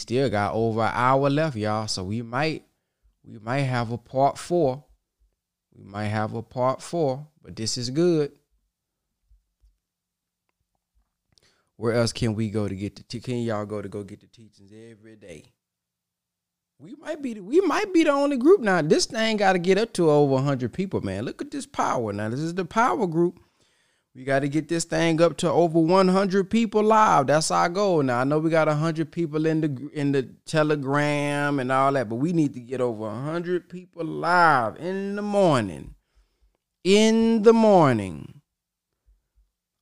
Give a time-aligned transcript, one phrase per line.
[0.00, 1.86] Still got over an hour left, y'all.
[1.86, 2.64] So we might
[3.22, 4.82] we might have a part four.
[5.76, 8.32] We might have a part four, but this is good.
[11.76, 14.26] Where else can we go to get the can y'all go to go get the
[14.26, 15.52] teachings every day?
[16.78, 18.80] We might be the, we might be the only group now.
[18.80, 21.26] This thing got to get up to over 100 people, man.
[21.26, 22.30] Look at this power now.
[22.30, 23.38] This is the power group.
[24.14, 27.28] We got to get this thing up to over 100 people live.
[27.28, 28.02] That's our goal.
[28.02, 32.08] Now I know we got 100 people in the in the Telegram and all that,
[32.08, 35.94] but we need to get over 100 people live in the morning.
[36.82, 38.40] In the morning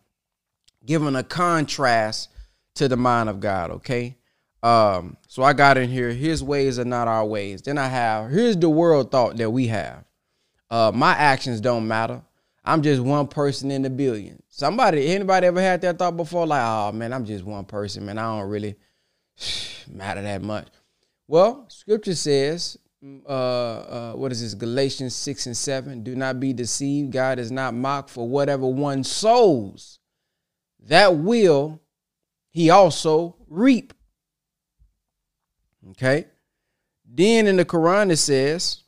[0.86, 2.30] giving a contrast
[2.76, 4.16] to the mind of God, okay?
[4.62, 7.62] Um, so I got in here, his ways are not our ways.
[7.62, 10.06] Then I have, here's the world thought that we have.
[10.70, 12.22] Uh, my actions don't matter.
[12.64, 14.42] I'm just one person in the billion.
[14.50, 16.46] Somebody, anybody ever had that thought before?
[16.46, 18.18] Like, oh man, I'm just one person, man.
[18.18, 18.76] I don't really
[19.90, 20.68] matter that much.
[21.28, 22.78] Well, scripture says,
[23.26, 24.54] uh, uh, what is this?
[24.54, 26.04] Galatians 6 and 7.
[26.04, 27.12] Do not be deceived.
[27.12, 30.00] God is not mocked for whatever one sows,
[30.88, 31.80] that will
[32.50, 33.94] he also reap.
[35.92, 36.26] Okay.
[37.06, 38.84] Then in the Quran it says,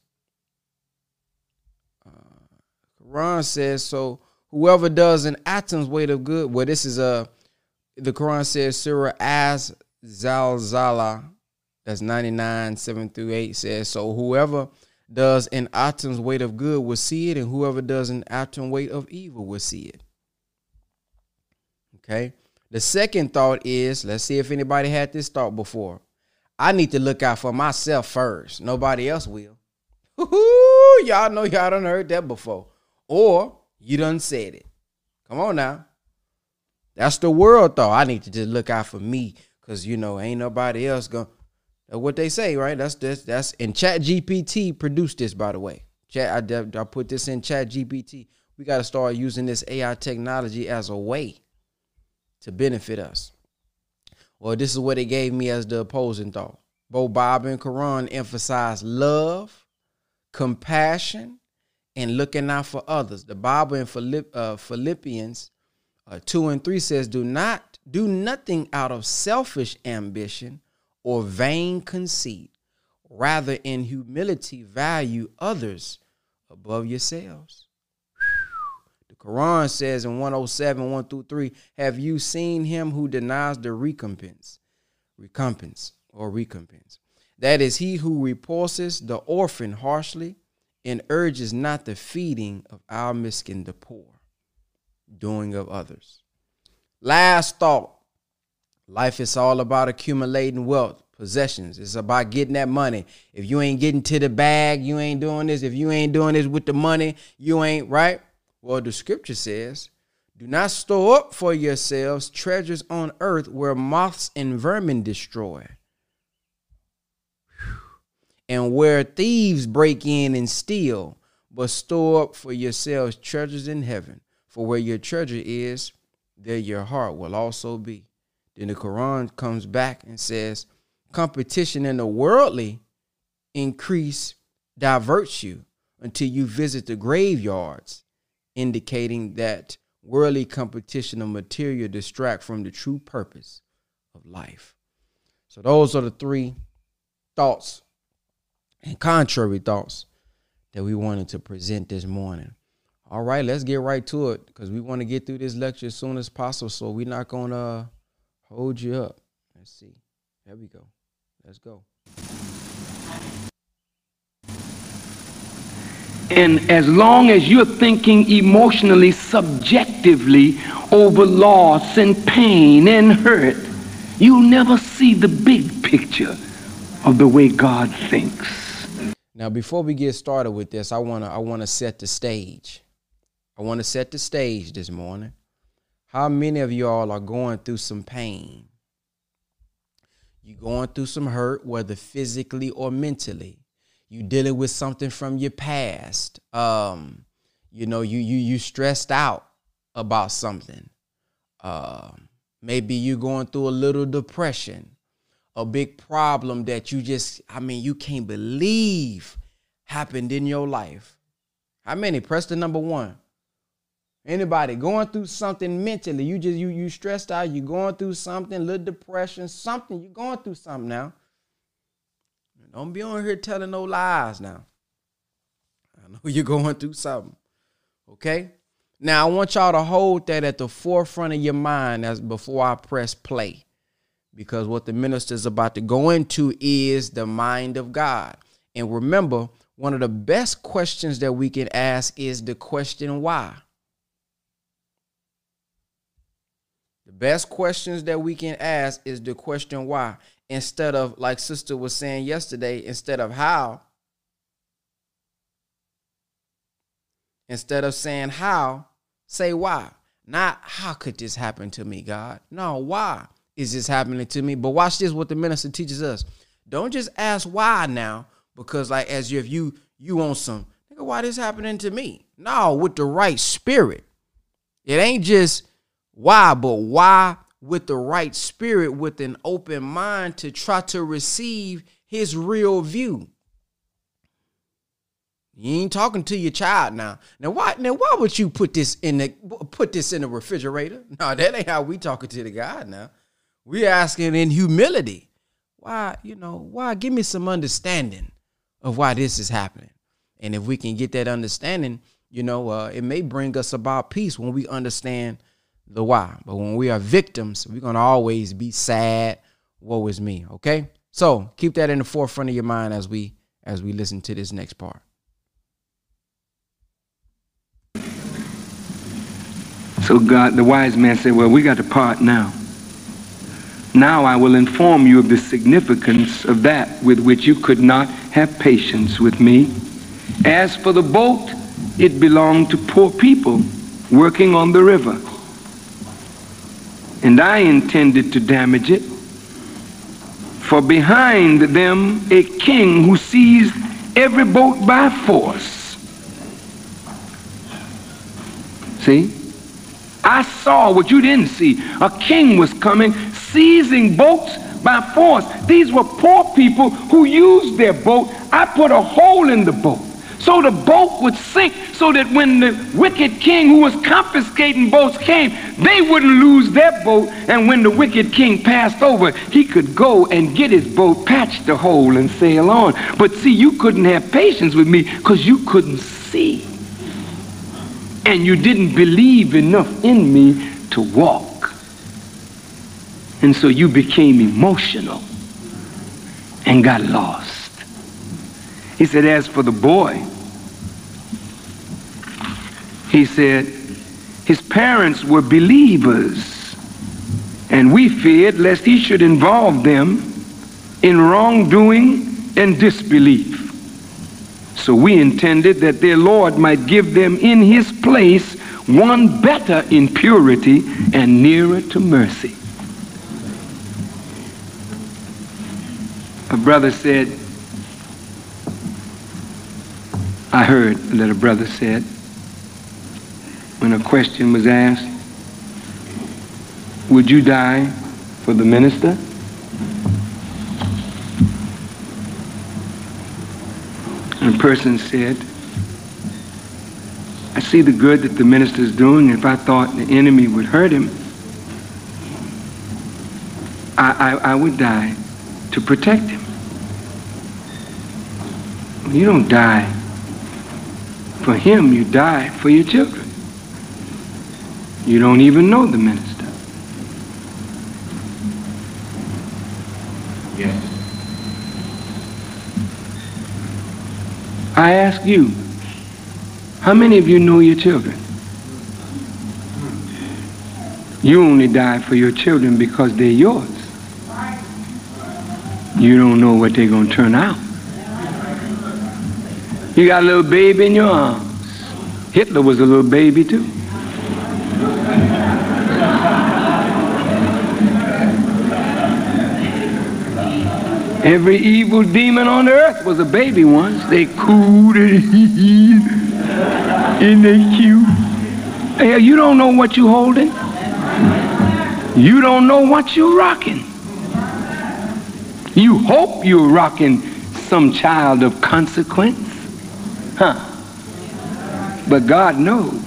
[2.06, 2.12] uh,
[3.12, 6.52] Quran says, so whoever does an atom's weight of good.
[6.52, 7.28] Well, this is a
[7.98, 11.30] the Quran says Surah Az Zalzala,
[11.86, 14.70] that's 99, 7 through 8 says, so whoever
[15.12, 18.92] does an atom's weight of good will see it, and whoever does an atom weight
[18.92, 20.04] of evil will see it.
[21.98, 22.34] Okay.
[22.72, 26.00] The second thought is, let's see if anybody had this thought before.
[26.58, 28.62] I need to look out for myself first.
[28.62, 29.58] Nobody else will.
[30.18, 32.68] y'all know y'all done heard that before.
[33.12, 34.66] Or you done said it.
[35.28, 35.86] Come on now.
[36.96, 37.92] That's the world thought.
[37.92, 39.36] I need to just look out for me.
[39.68, 41.28] Cause you know, ain't nobody else gonna
[41.90, 42.78] what they say, right?
[42.78, 45.84] That's this that's in Chat GPT produced this, by the way.
[46.08, 48.28] Chat I, I put this in Chat GPT.
[48.58, 51.36] We got to start using this AI technology as a way
[52.44, 53.34] to benefit us.
[54.40, 56.60] Well, this is what it gave me as the opposing thought.
[56.90, 59.68] Both Bob and Quran emphasize love,
[60.32, 61.41] compassion,
[61.96, 63.24] and looking out for others.
[63.24, 65.52] The Bible in Philipp, uh, Philippians
[66.08, 70.62] uh, 2 and 3 says, Do not do nothing out of selfish ambition
[71.04, 72.52] or vain conceit.
[73.10, 76.00] Rather, in humility, value others
[76.50, 77.68] above yourselves.
[79.10, 83.74] The Quran says in 107, 1 through 3, have you seen him who denies the
[83.74, 84.60] recompense?
[85.18, 87.00] Recompense or recompense.
[87.38, 90.38] That is he who repulses the orphan harshly
[90.84, 94.20] and urges not the feeding of our miskin, the poor,
[95.18, 96.22] doing of others.
[97.02, 97.98] Last thought.
[98.88, 101.80] Life is all about accumulating wealth, possessions.
[101.80, 103.06] It's about getting that money.
[103.34, 105.64] If you ain't getting to the bag, you ain't doing this.
[105.64, 108.20] If you ain't doing this with the money, you ain't right.
[108.62, 109.90] Well, the scripture says,
[110.38, 115.66] Do not store up for yourselves treasures on earth where moths and vermin destroy,
[118.52, 121.18] and where thieves break in and steal,
[121.50, 124.20] but store up for yourselves treasures in heaven.
[124.50, 125.94] For where your treasure is,
[126.36, 128.08] there your heart will also be.
[128.58, 130.66] Then the Quran comes back and says,
[131.14, 132.82] Competition in the worldly
[133.54, 134.36] increase
[134.78, 135.64] diverts you
[136.02, 138.04] until you visit the graveyards
[138.56, 143.62] indicating that worldly competition of material distract from the true purpose
[144.14, 144.76] of life.
[145.48, 146.58] So those are the three
[147.38, 147.84] thoughts
[148.84, 150.06] and contrary thoughts
[150.74, 152.54] that we wanted to present this morning.
[153.10, 155.88] All right, let's get right to it because we want to get through this lecture
[155.88, 156.70] as soon as possible.
[156.70, 157.86] So we're not gonna uh,
[158.44, 159.20] hold you up.
[159.58, 159.98] Let's see.
[160.46, 160.88] There we go.
[161.46, 161.84] Let's go.
[166.32, 170.58] And as long as you're thinking emotionally, subjectively
[170.94, 173.58] over loss and pain and hurt,
[174.18, 176.38] you'll never see the big picture
[177.04, 178.61] of the way God thinks.
[179.34, 182.84] Now, before we get started with this, I wanna I wanna set the stage.
[183.58, 185.34] I wanna set the stage this morning.
[186.08, 188.66] How many of y'all are going through some pain?
[190.44, 193.62] You're going through some hurt, whether physically or mentally
[194.12, 197.24] you dealing with something from your past um
[197.72, 199.48] you know you you you stressed out
[199.96, 200.90] about something
[201.64, 202.12] uh,
[202.62, 204.91] maybe you're going through a little depression
[205.56, 209.38] a big problem that you just i mean you can't believe
[209.84, 211.18] happened in your life
[211.84, 213.18] how many press the number one
[214.26, 218.66] anybody going through something mentally you just you you stressed out you going through something
[218.66, 221.12] little depression something you going through something now
[222.74, 224.66] don't be on here telling no lies now.
[225.98, 227.36] I know you're going through something.
[228.12, 228.52] Okay?
[229.00, 232.66] Now I want y'all to hold that at the forefront of your mind as before
[232.66, 233.66] I press play.
[234.34, 238.38] Because what the minister is about to go into is the mind of God.
[238.76, 243.56] And remember, one of the best questions that we can ask is the question why.
[247.06, 250.18] The best questions that we can ask is the question why
[250.52, 253.80] instead of like sister was saying yesterday instead of how
[257.48, 258.86] instead of saying how
[259.28, 259.90] say why
[260.28, 263.26] not how could this happen to me god no why
[263.56, 266.26] is this happening to me but watch this what the minister teaches us
[266.68, 271.22] don't just ask why now because like as if you you want some nigga why
[271.22, 274.04] this happening to me no with the right spirit
[274.84, 275.68] it ain't just
[276.14, 281.84] why but why with the right spirit, with an open mind to try to receive
[282.06, 283.30] his real view.
[285.54, 287.20] You ain't talking to your child now.
[287.40, 289.30] Now why now why would you put this in the
[289.70, 291.04] put this in the refrigerator?
[291.20, 293.12] No, that ain't how we talking to the God now.
[293.66, 295.30] We asking in humility.
[295.78, 298.32] Why, you know, why give me some understanding
[298.82, 299.90] of why this is happening.
[300.40, 304.10] And if we can get that understanding, you know, uh, it may bring us about
[304.10, 305.38] peace when we understand
[305.88, 306.40] the why.
[306.46, 309.40] But when we are victims, we're gonna always be sad.
[309.80, 310.46] Woe is me.
[310.52, 310.90] Okay.
[311.12, 314.34] So keep that in the forefront of your mind as we as we listen to
[314.34, 315.02] this next part.
[320.04, 322.54] So God, the wise man said, Well, we got to part now.
[323.94, 328.08] Now I will inform you of the significance of that with which you could not
[328.08, 329.74] have patience with me.
[330.46, 331.52] As for the boat,
[332.00, 333.62] it belonged to poor people
[334.10, 335.20] working on the river
[337.24, 339.02] and I intended to damage it.
[339.02, 343.76] For behind them a king who seized
[344.16, 345.80] every boat by force.
[349.02, 349.34] See?
[350.24, 351.82] I saw what you didn't see.
[352.00, 353.14] A king was coming,
[353.52, 355.46] seizing boats by force.
[355.66, 358.30] These were poor people who used their boat.
[358.52, 360.00] I put a hole in the boat
[360.42, 365.18] so the boat would sink so that when the wicked king who was confiscating boats
[365.20, 367.28] came, they wouldn't lose their boat.
[367.48, 371.64] And when the wicked king passed over, he could go and get his boat, patch
[371.66, 372.96] the hole, and sail on.
[373.20, 376.66] But see, you couldn't have patience with me because you couldn't see.
[378.26, 381.51] And you didn't believe enough in me to walk.
[383.42, 385.22] And so you became emotional
[386.66, 387.72] and got lost.
[388.98, 390.24] He said, as for the boy,
[393.10, 393.66] he said,
[394.46, 396.76] his parents were believers,
[397.70, 400.22] and we feared lest he should involve them
[401.02, 403.58] in wrongdoing and disbelief.
[404.78, 410.08] So we intended that their Lord might give them in his place one better in
[410.14, 410.84] purity
[411.14, 412.56] and nearer to mercy.
[416.52, 417.28] A brother said,
[420.52, 422.04] I heard that a brother said,
[423.80, 425.08] when a question was asked,
[427.10, 427.86] would you die
[428.44, 429.18] for the minister?
[434.42, 435.38] And a person said,
[437.56, 439.30] I see the good that the minister is doing.
[439.30, 441.10] If I thought the enemy would hurt him,
[443.98, 445.16] I, I, I would die
[445.72, 446.41] to protect him.
[449.12, 449.92] You don't die
[451.44, 453.28] for him, you die for your children.
[455.06, 456.46] You don't even know the minister.
[460.58, 460.88] Yes.
[464.78, 465.52] I ask you,
[466.80, 468.18] how many of you know your children?
[471.22, 473.68] You only die for your children because they're yours.
[475.98, 477.58] You don't know what they're going to turn out.
[480.02, 482.34] You got a little baby in your arms.
[482.34, 483.64] Hitler was a little baby too.
[491.24, 494.04] Every evil demon on earth was a baby once.
[494.06, 496.02] They cooed and
[497.22, 498.04] and they cute.
[498.98, 500.48] Hey, you don't know what you're holding.
[502.20, 503.86] You don't know what you're rocking.
[505.76, 507.22] You hope you're rocking
[507.70, 509.51] some child of consequence.
[510.44, 510.58] Huh.
[512.10, 513.00] But God knows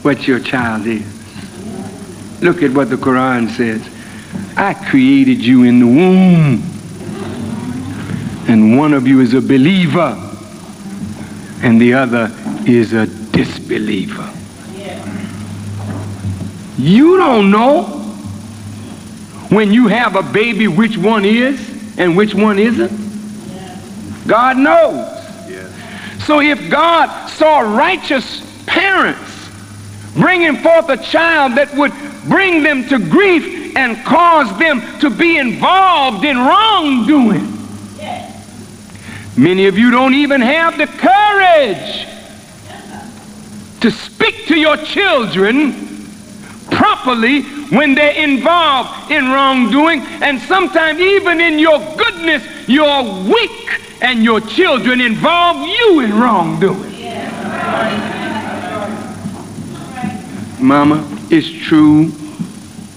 [0.00, 1.04] what your child is.
[2.40, 3.86] Look at what the Quran says.
[4.56, 6.62] I created you in the womb.
[8.48, 10.16] And one of you is a believer,
[11.62, 12.34] and the other
[12.66, 14.32] is a disbeliever.
[16.78, 17.82] You don't know
[19.50, 24.26] when you have a baby which one is and which one isn't.
[24.26, 25.19] God knows.
[26.26, 29.30] So if God saw righteous parents
[30.14, 31.92] bringing forth a child that would
[32.28, 37.56] bring them to grief and cause them to be involved in wrongdoing.
[39.36, 42.06] Many of you don't even have the courage
[43.80, 45.72] to speak to your children
[46.70, 50.00] properly when they're involved in wrongdoing.
[50.20, 56.90] And sometimes, even in your goodness, you're weak and your children involve you in wrongdoing.
[60.60, 62.12] Mama, it's true.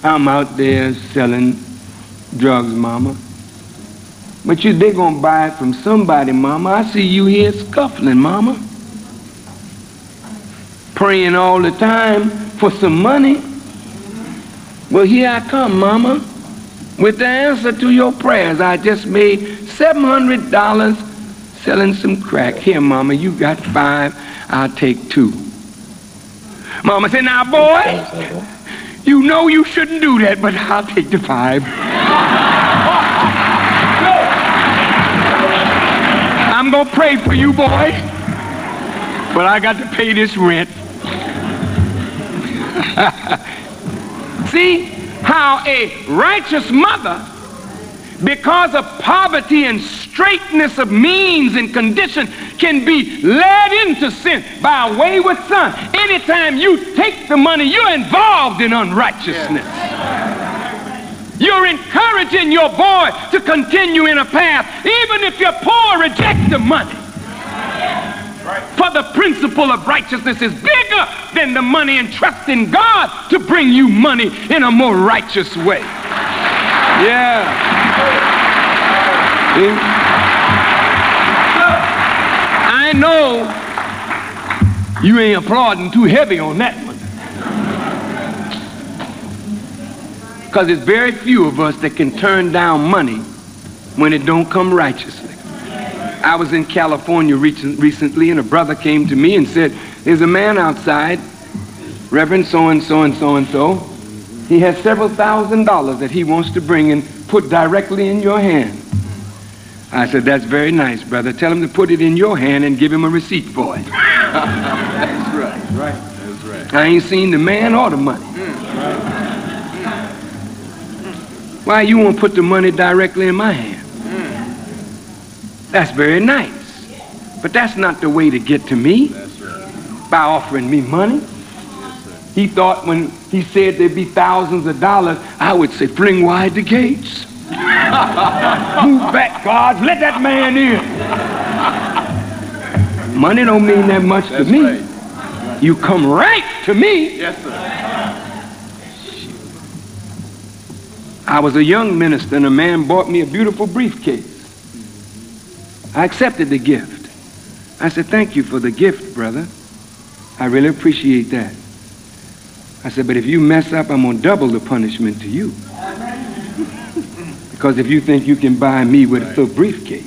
[0.02, 1.58] I'm out there selling
[2.36, 3.16] drugs, Mama.
[4.44, 6.70] But you, they're going to buy it from somebody, Mama.
[6.70, 8.60] I see you here scuffling, Mama.
[10.94, 13.42] Praying all the time for some money.
[14.90, 16.22] Well, here I come, Mama,
[16.98, 18.60] with the answer to your prayers.
[18.60, 20.96] I just made $700
[21.64, 22.56] selling some crack.
[22.56, 24.14] Here, Mama, you got five.
[24.48, 25.32] I'll take two.
[26.84, 28.06] Mama said, now, boy,
[29.04, 31.64] you know you shouldn't do that, but I'll take the five.
[36.54, 37.90] I'm going to pray for you, boy,
[39.34, 40.68] but I got to pay this rent.
[44.50, 44.84] See
[45.22, 47.26] how a righteous mother,
[48.22, 52.28] because of poverty and straightness of means and condition,
[52.58, 55.74] can be led into sin by a wayward son.
[55.94, 59.66] Anytime you take the money, you're involved in unrighteousness.
[61.40, 66.58] You're encouraging your boy to continue in a path, even if your poor reject the
[66.58, 66.94] money.
[68.76, 73.38] For the principle of righteousness is bigger than the money and trust in God to
[73.38, 75.80] bring you money in a more righteous way.
[77.02, 77.73] Yeah.
[82.76, 83.48] I know
[85.02, 86.96] you ain't applauding too heavy on that one.
[90.46, 93.18] Because there's very few of us that can turn down money
[93.96, 95.34] when it don't come righteously.
[96.24, 99.70] I was in California recent, recently, and a brother came to me and said,
[100.02, 101.20] There's a man outside,
[102.10, 103.74] Reverend so and so and so and so.
[104.48, 108.40] He has several thousand dollars that he wants to bring and put directly in your
[108.40, 108.83] hand.
[109.94, 111.32] I said, That's very nice, brother.
[111.32, 113.84] Tell him to put it in your hand and give him a receipt for it.
[113.86, 115.94] That's right, right.
[115.94, 116.74] That's right.
[116.74, 118.24] I ain't seen the man or the money.
[121.64, 123.80] Why you won't put the money directly in my hand?
[125.70, 126.52] That's very nice.
[127.40, 130.10] But that's not the way to get to me That's right.
[130.10, 131.20] by offering me money.
[132.34, 136.54] He thought when he said there'd be thousands of dollars, I would say, fling wide
[136.54, 137.26] the gates.
[137.50, 139.84] Move back, God.
[139.84, 140.80] Let that man in.
[143.18, 144.62] Money don't mean that much to me.
[144.62, 145.62] right.
[145.62, 147.18] You come right to me.
[147.18, 147.50] Yes, sir.
[151.26, 154.32] I was a young minister and a man bought me a beautiful briefcase.
[155.96, 157.10] I accepted the gift.
[157.80, 159.46] I said, thank you for the gift, brother.
[160.38, 161.52] I really appreciate that.
[162.84, 165.52] I said, but if you mess up, I'm going to double the punishment to you.
[167.64, 170.04] Because if you think you can buy me with a little briefcase,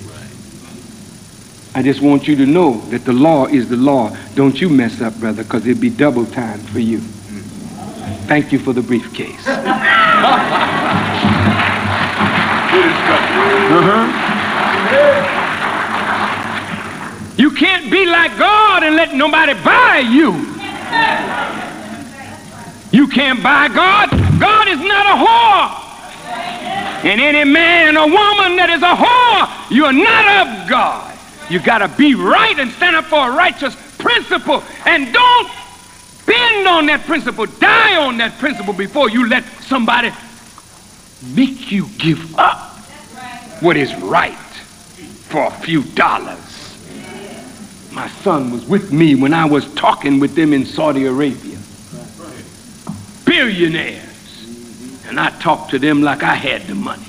[1.74, 4.16] I just want you to know that the law is the law.
[4.36, 7.00] Don't you mess up, brother, because it'd be double time for you.
[8.30, 9.44] Thank you for the briefcase.
[9.44, 9.58] Good
[12.78, 13.48] instruction.
[13.74, 14.14] Uh-huh.
[17.58, 20.34] can't be like God and let nobody buy you.
[22.92, 24.12] You can't buy God.
[24.40, 25.87] God is not a whore.
[27.04, 31.18] And any man or woman that is a whore, you are not of God.
[31.50, 34.64] You got to be right and stand up for a righteous principle.
[34.86, 35.52] And don't
[36.26, 40.12] bend on that principle, die on that principle before you let somebody
[41.36, 42.78] make you give up
[43.62, 46.44] what is right for a few dollars.
[47.92, 51.58] My son was with me when I was talking with them in Saudi Arabia.
[53.26, 54.07] Billionaires.
[55.08, 57.06] And I talked to them like I had the money.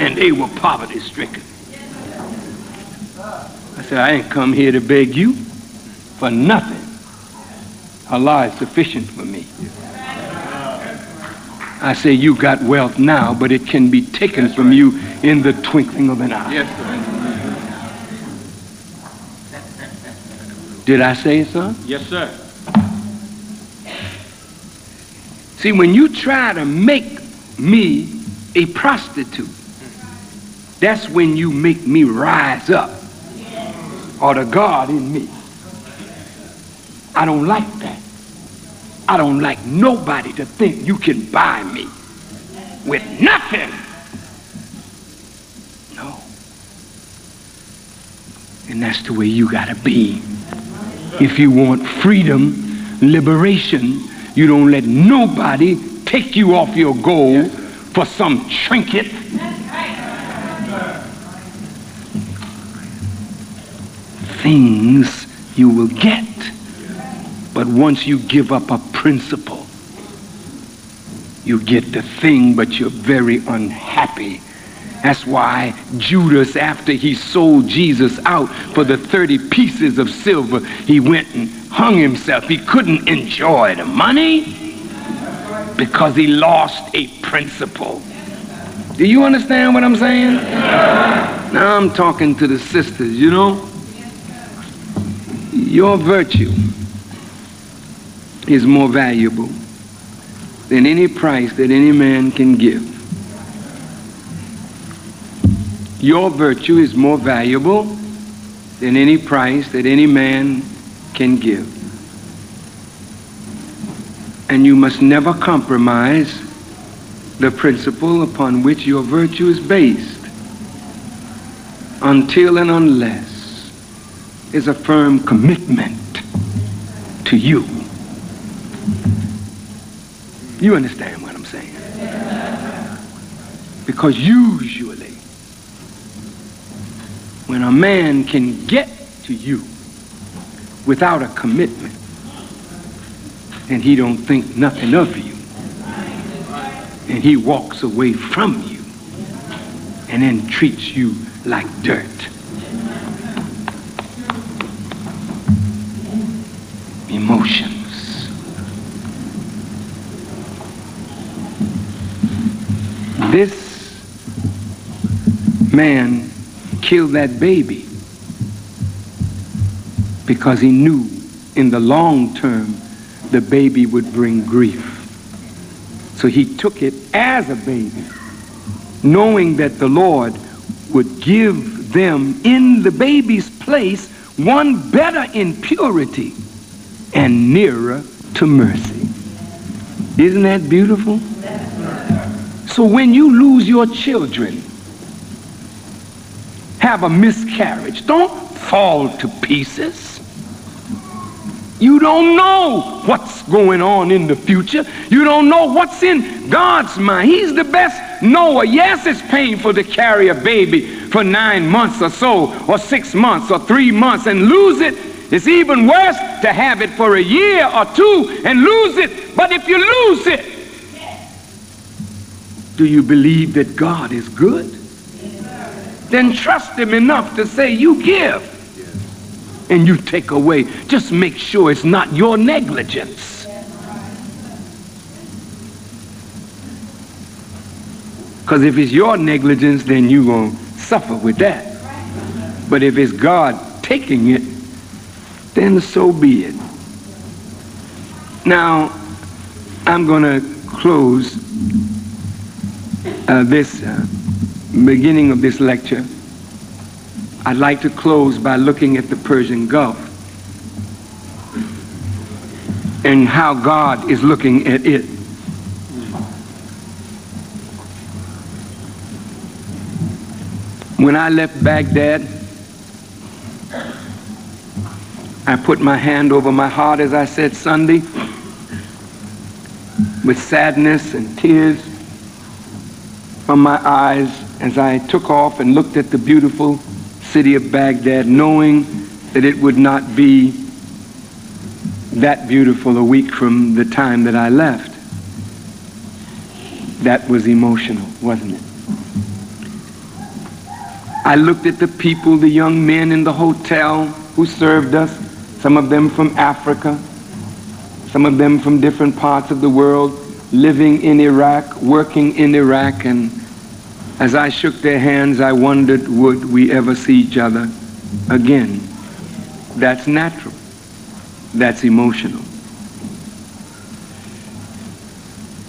[0.00, 1.42] And they were poverty stricken.
[3.20, 6.84] I said, I ain't come here to beg you for nothing.
[8.10, 9.46] Allah is sufficient for me.
[11.80, 14.76] I say you got wealth now, but it can be taken That's from right.
[14.76, 16.52] you in the twinkling of an eye.
[16.52, 16.94] Yes, sir.
[20.86, 21.76] Did I say it, son?
[21.84, 22.47] Yes, sir.
[25.58, 27.18] See, when you try to make
[27.58, 28.22] me
[28.54, 29.50] a prostitute,
[30.78, 32.90] that's when you make me rise up
[34.22, 35.28] or the God in me.
[37.12, 38.00] I don't like that.
[39.08, 41.88] I don't like nobody to think you can buy me
[42.86, 43.70] with nothing.
[45.96, 46.20] No.
[48.70, 50.22] And that's the way you got to be.
[51.20, 52.54] If you want freedom,
[53.00, 59.06] liberation, you don't let nobody take you off your goal for some trinket.
[64.40, 65.26] Things
[65.58, 66.24] you will get.
[67.52, 69.66] But once you give up a principle,
[71.42, 74.40] you get the thing, but you're very unhappy.
[75.02, 81.00] That's why Judas, after he sold Jesus out for the 30 pieces of silver, he
[81.00, 82.44] went and hung himself.
[82.44, 84.54] He couldn't enjoy the money
[85.76, 88.02] because he lost a principle.
[88.96, 90.34] Do you understand what I'm saying?
[91.52, 93.68] Now I'm talking to the sisters, you know?
[95.52, 96.52] Your virtue
[98.48, 99.48] is more valuable
[100.68, 102.82] than any price that any man can give.
[106.02, 107.84] Your virtue is more valuable
[108.80, 110.62] than any price that any man
[111.18, 111.66] can give.
[114.48, 116.32] And you must never compromise
[117.38, 120.24] the principle upon which your virtue is based
[122.02, 123.72] until and unless
[124.54, 125.98] is a firm commitment
[127.26, 127.64] to you.
[130.60, 131.74] You understand what I'm saying?
[133.86, 135.14] Because usually,
[137.48, 138.88] when a man can get
[139.24, 139.64] to you
[140.88, 141.92] without a commitment,
[143.68, 145.34] and he don't think nothing of you,
[147.14, 148.80] and he walks away from you,
[150.08, 152.06] and then treats you like dirt.
[157.10, 158.28] emotions.
[163.32, 163.68] This
[165.72, 166.30] man
[166.80, 167.87] killed that baby
[170.28, 171.08] because he knew
[171.56, 172.76] in the long term
[173.30, 174.94] the baby would bring grief.
[176.16, 178.04] So he took it as a baby,
[179.02, 180.34] knowing that the Lord
[180.90, 186.34] would give them in the baby's place one better in purity
[187.14, 188.02] and nearer
[188.34, 189.08] to mercy.
[190.22, 191.18] Isn't that beautiful?
[192.68, 194.62] So when you lose your children,
[196.80, 198.30] have a miscarriage, don't
[198.68, 200.17] fall to pieces.
[201.80, 204.84] You don't know what's going on in the future.
[205.10, 207.28] You don't know what's in God's mind.
[207.28, 208.64] He's the best knower.
[208.64, 213.50] Yes, it's painful to carry a baby for nine months or so, or six months,
[213.50, 214.94] or three months and lose it.
[215.32, 219.36] It's even worse to have it for a year or two and lose it.
[219.36, 220.58] But if you lose it,
[222.76, 224.66] do you believe that God is good?
[226.10, 228.57] Then trust him enough to say, you give.
[229.70, 230.64] And you take away.
[230.86, 233.46] Just make sure it's not your negligence.
[238.42, 241.66] Because if it's your negligence, then you're going to suffer with that.
[242.70, 244.42] But if it's God taking it,
[245.54, 246.54] then so be it.
[248.46, 248.90] Now,
[249.86, 251.36] I'm going to close
[253.28, 254.06] uh, this uh,
[254.84, 256.04] beginning of this lecture
[257.48, 259.98] I'd like to close by looking at the Persian Gulf
[263.04, 265.02] and how God is looking at it.
[270.96, 272.22] When I left Baghdad,
[275.46, 277.98] I put my hand over my heart, as I said Sunday,
[280.24, 281.82] with sadness and tears
[283.44, 284.30] from my eyes
[284.62, 286.78] as I took off and looked at the beautiful
[287.20, 290.50] city of Baghdad, knowing that it would not be
[292.12, 294.94] that beautiful a week from the time that I left.
[297.04, 298.62] That was emotional, wasn't it?
[301.24, 305.10] I looked at the people, the young men in the hotel who served us,
[305.60, 306.98] some of them from Africa,
[308.10, 310.18] some of them from different parts of the world,
[310.52, 313.30] living in Iraq, working in Iraq, and
[314.18, 317.68] as I shook their hands, I wondered, would we ever see each other
[318.30, 318.87] again?
[319.76, 320.54] That's natural.
[321.54, 322.42] That's emotional.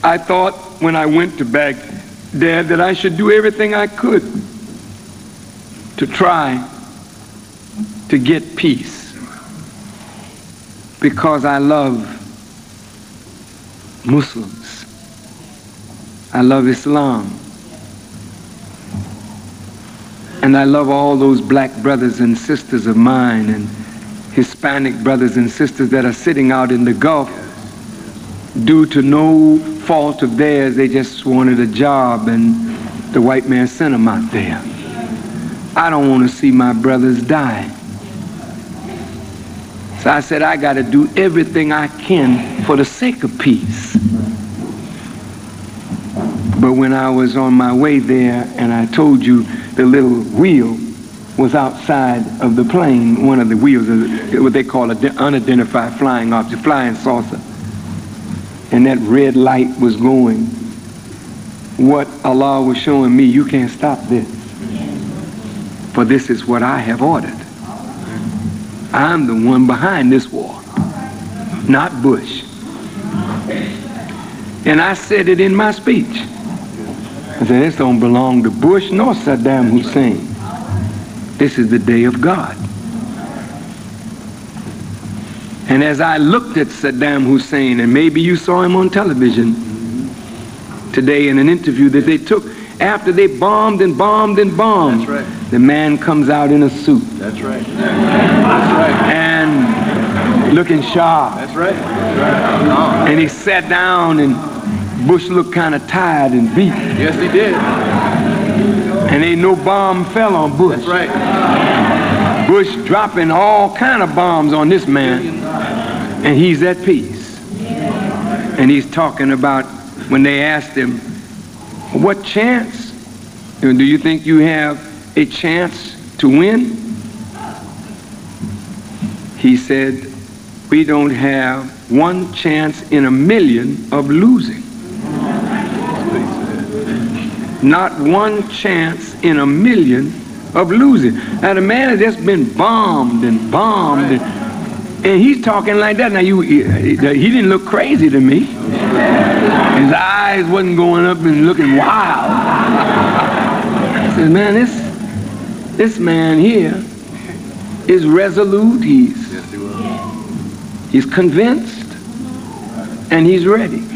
[0.04, 4.24] I thought when I went to Baghdad that I should do everything I could
[5.98, 6.66] to try
[8.08, 9.14] to get peace
[11.02, 12.16] because I love
[14.06, 14.86] Muslims.
[16.34, 17.30] I love Islam.
[20.42, 23.68] And I love all those black brothers and sisters of mine and
[24.40, 27.30] Hispanic brothers and sisters that are sitting out in the Gulf
[28.64, 30.78] due to no fault of theirs.
[30.78, 32.56] They just wanted a job and
[33.14, 34.62] the white man sent them out there.
[35.76, 37.68] I don't want to see my brothers die.
[40.00, 43.98] So I said, I got to do everything I can for the sake of peace.
[46.62, 50.78] But when I was on my way there and I told you the little wheel
[51.40, 53.88] was outside of the plane, one of the wheels,
[54.34, 57.40] what they call an unidentified flying object, flying saucer.
[58.74, 60.42] And that red light was going.
[61.78, 64.28] What Allah was showing me, you can't stop this.
[65.94, 67.40] For this is what I have ordered.
[68.92, 70.62] I'm the one behind this war,
[71.70, 72.44] not Bush.
[74.66, 76.06] And I said it in my speech.
[76.10, 80.29] I said, this don't belong to Bush nor Saddam Hussein.
[81.40, 82.58] This is the day of God.
[85.70, 89.56] And as I looked at Saddam Hussein, and maybe you saw him on television
[90.92, 92.44] today in an interview that they took
[92.82, 95.08] after they bombed and bombed and bombed.
[95.08, 95.26] Right.
[95.50, 97.04] The man comes out in a suit.
[97.18, 97.66] That's right.
[97.66, 99.14] That's right.
[99.14, 101.36] And looking sharp.
[101.36, 101.74] That's right.
[101.74, 103.10] That's right.
[103.10, 104.36] And he sat down and
[105.08, 106.68] Bush looked kind of tired and beat.
[106.68, 107.54] Yes, he did.
[109.12, 110.86] And ain't no bomb fell on Bush.
[110.86, 112.48] That's right.
[112.48, 115.44] Bush dropping all kind of bombs on this man.
[116.26, 117.40] And he's at peace.
[117.60, 119.66] And he's talking about
[120.10, 121.00] when they asked him,
[122.02, 122.92] what chance?
[123.62, 126.76] Do you think you have a chance to win?
[129.38, 130.06] He said,
[130.70, 134.64] we don't have one chance in a million of losing.
[137.62, 140.14] Not one chance in a million
[140.56, 141.16] of losing.
[141.42, 144.22] Now the man has just been bombed and bombed, and,
[145.06, 146.12] and he's talking like that.
[146.12, 148.40] Now you, he, he didn't look crazy to me.
[148.40, 152.32] His eyes wasn't going up and looking wild.
[152.32, 154.72] I said, man, this
[155.78, 156.84] this man here
[157.88, 158.84] is resolute.
[158.84, 159.16] He's
[160.92, 161.94] he's convinced,
[163.12, 163.89] and he's ready.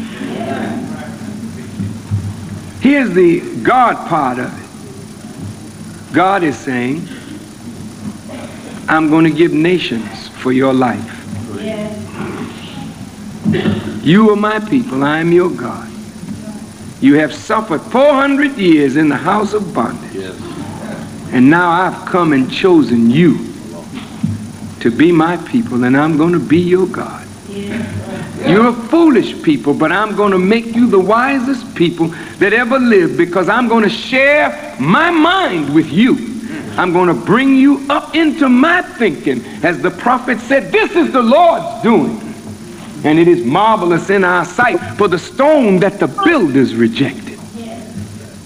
[2.84, 6.14] Here's the God part of it.
[6.14, 7.08] God is saying,
[8.86, 11.00] I'm going to give nations for your life.
[14.04, 15.02] You are my people.
[15.02, 15.90] I am your God.
[17.00, 20.14] You have suffered 400 years in the house of bondage.
[20.14, 20.38] Yes.
[21.32, 23.38] And now I've come and chosen you
[24.80, 27.26] to be my people, and I'm going to be your God.
[27.48, 32.12] You're a foolish people, but I'm going to make you the wisest people
[32.44, 36.18] that ever lived because I'm going to share my mind with you.
[36.76, 39.42] I'm going to bring you up into my thinking.
[39.64, 42.20] As the prophet said, this is the Lord's doing.
[43.02, 47.38] And it is marvelous in our sight, for the stone that the builders rejected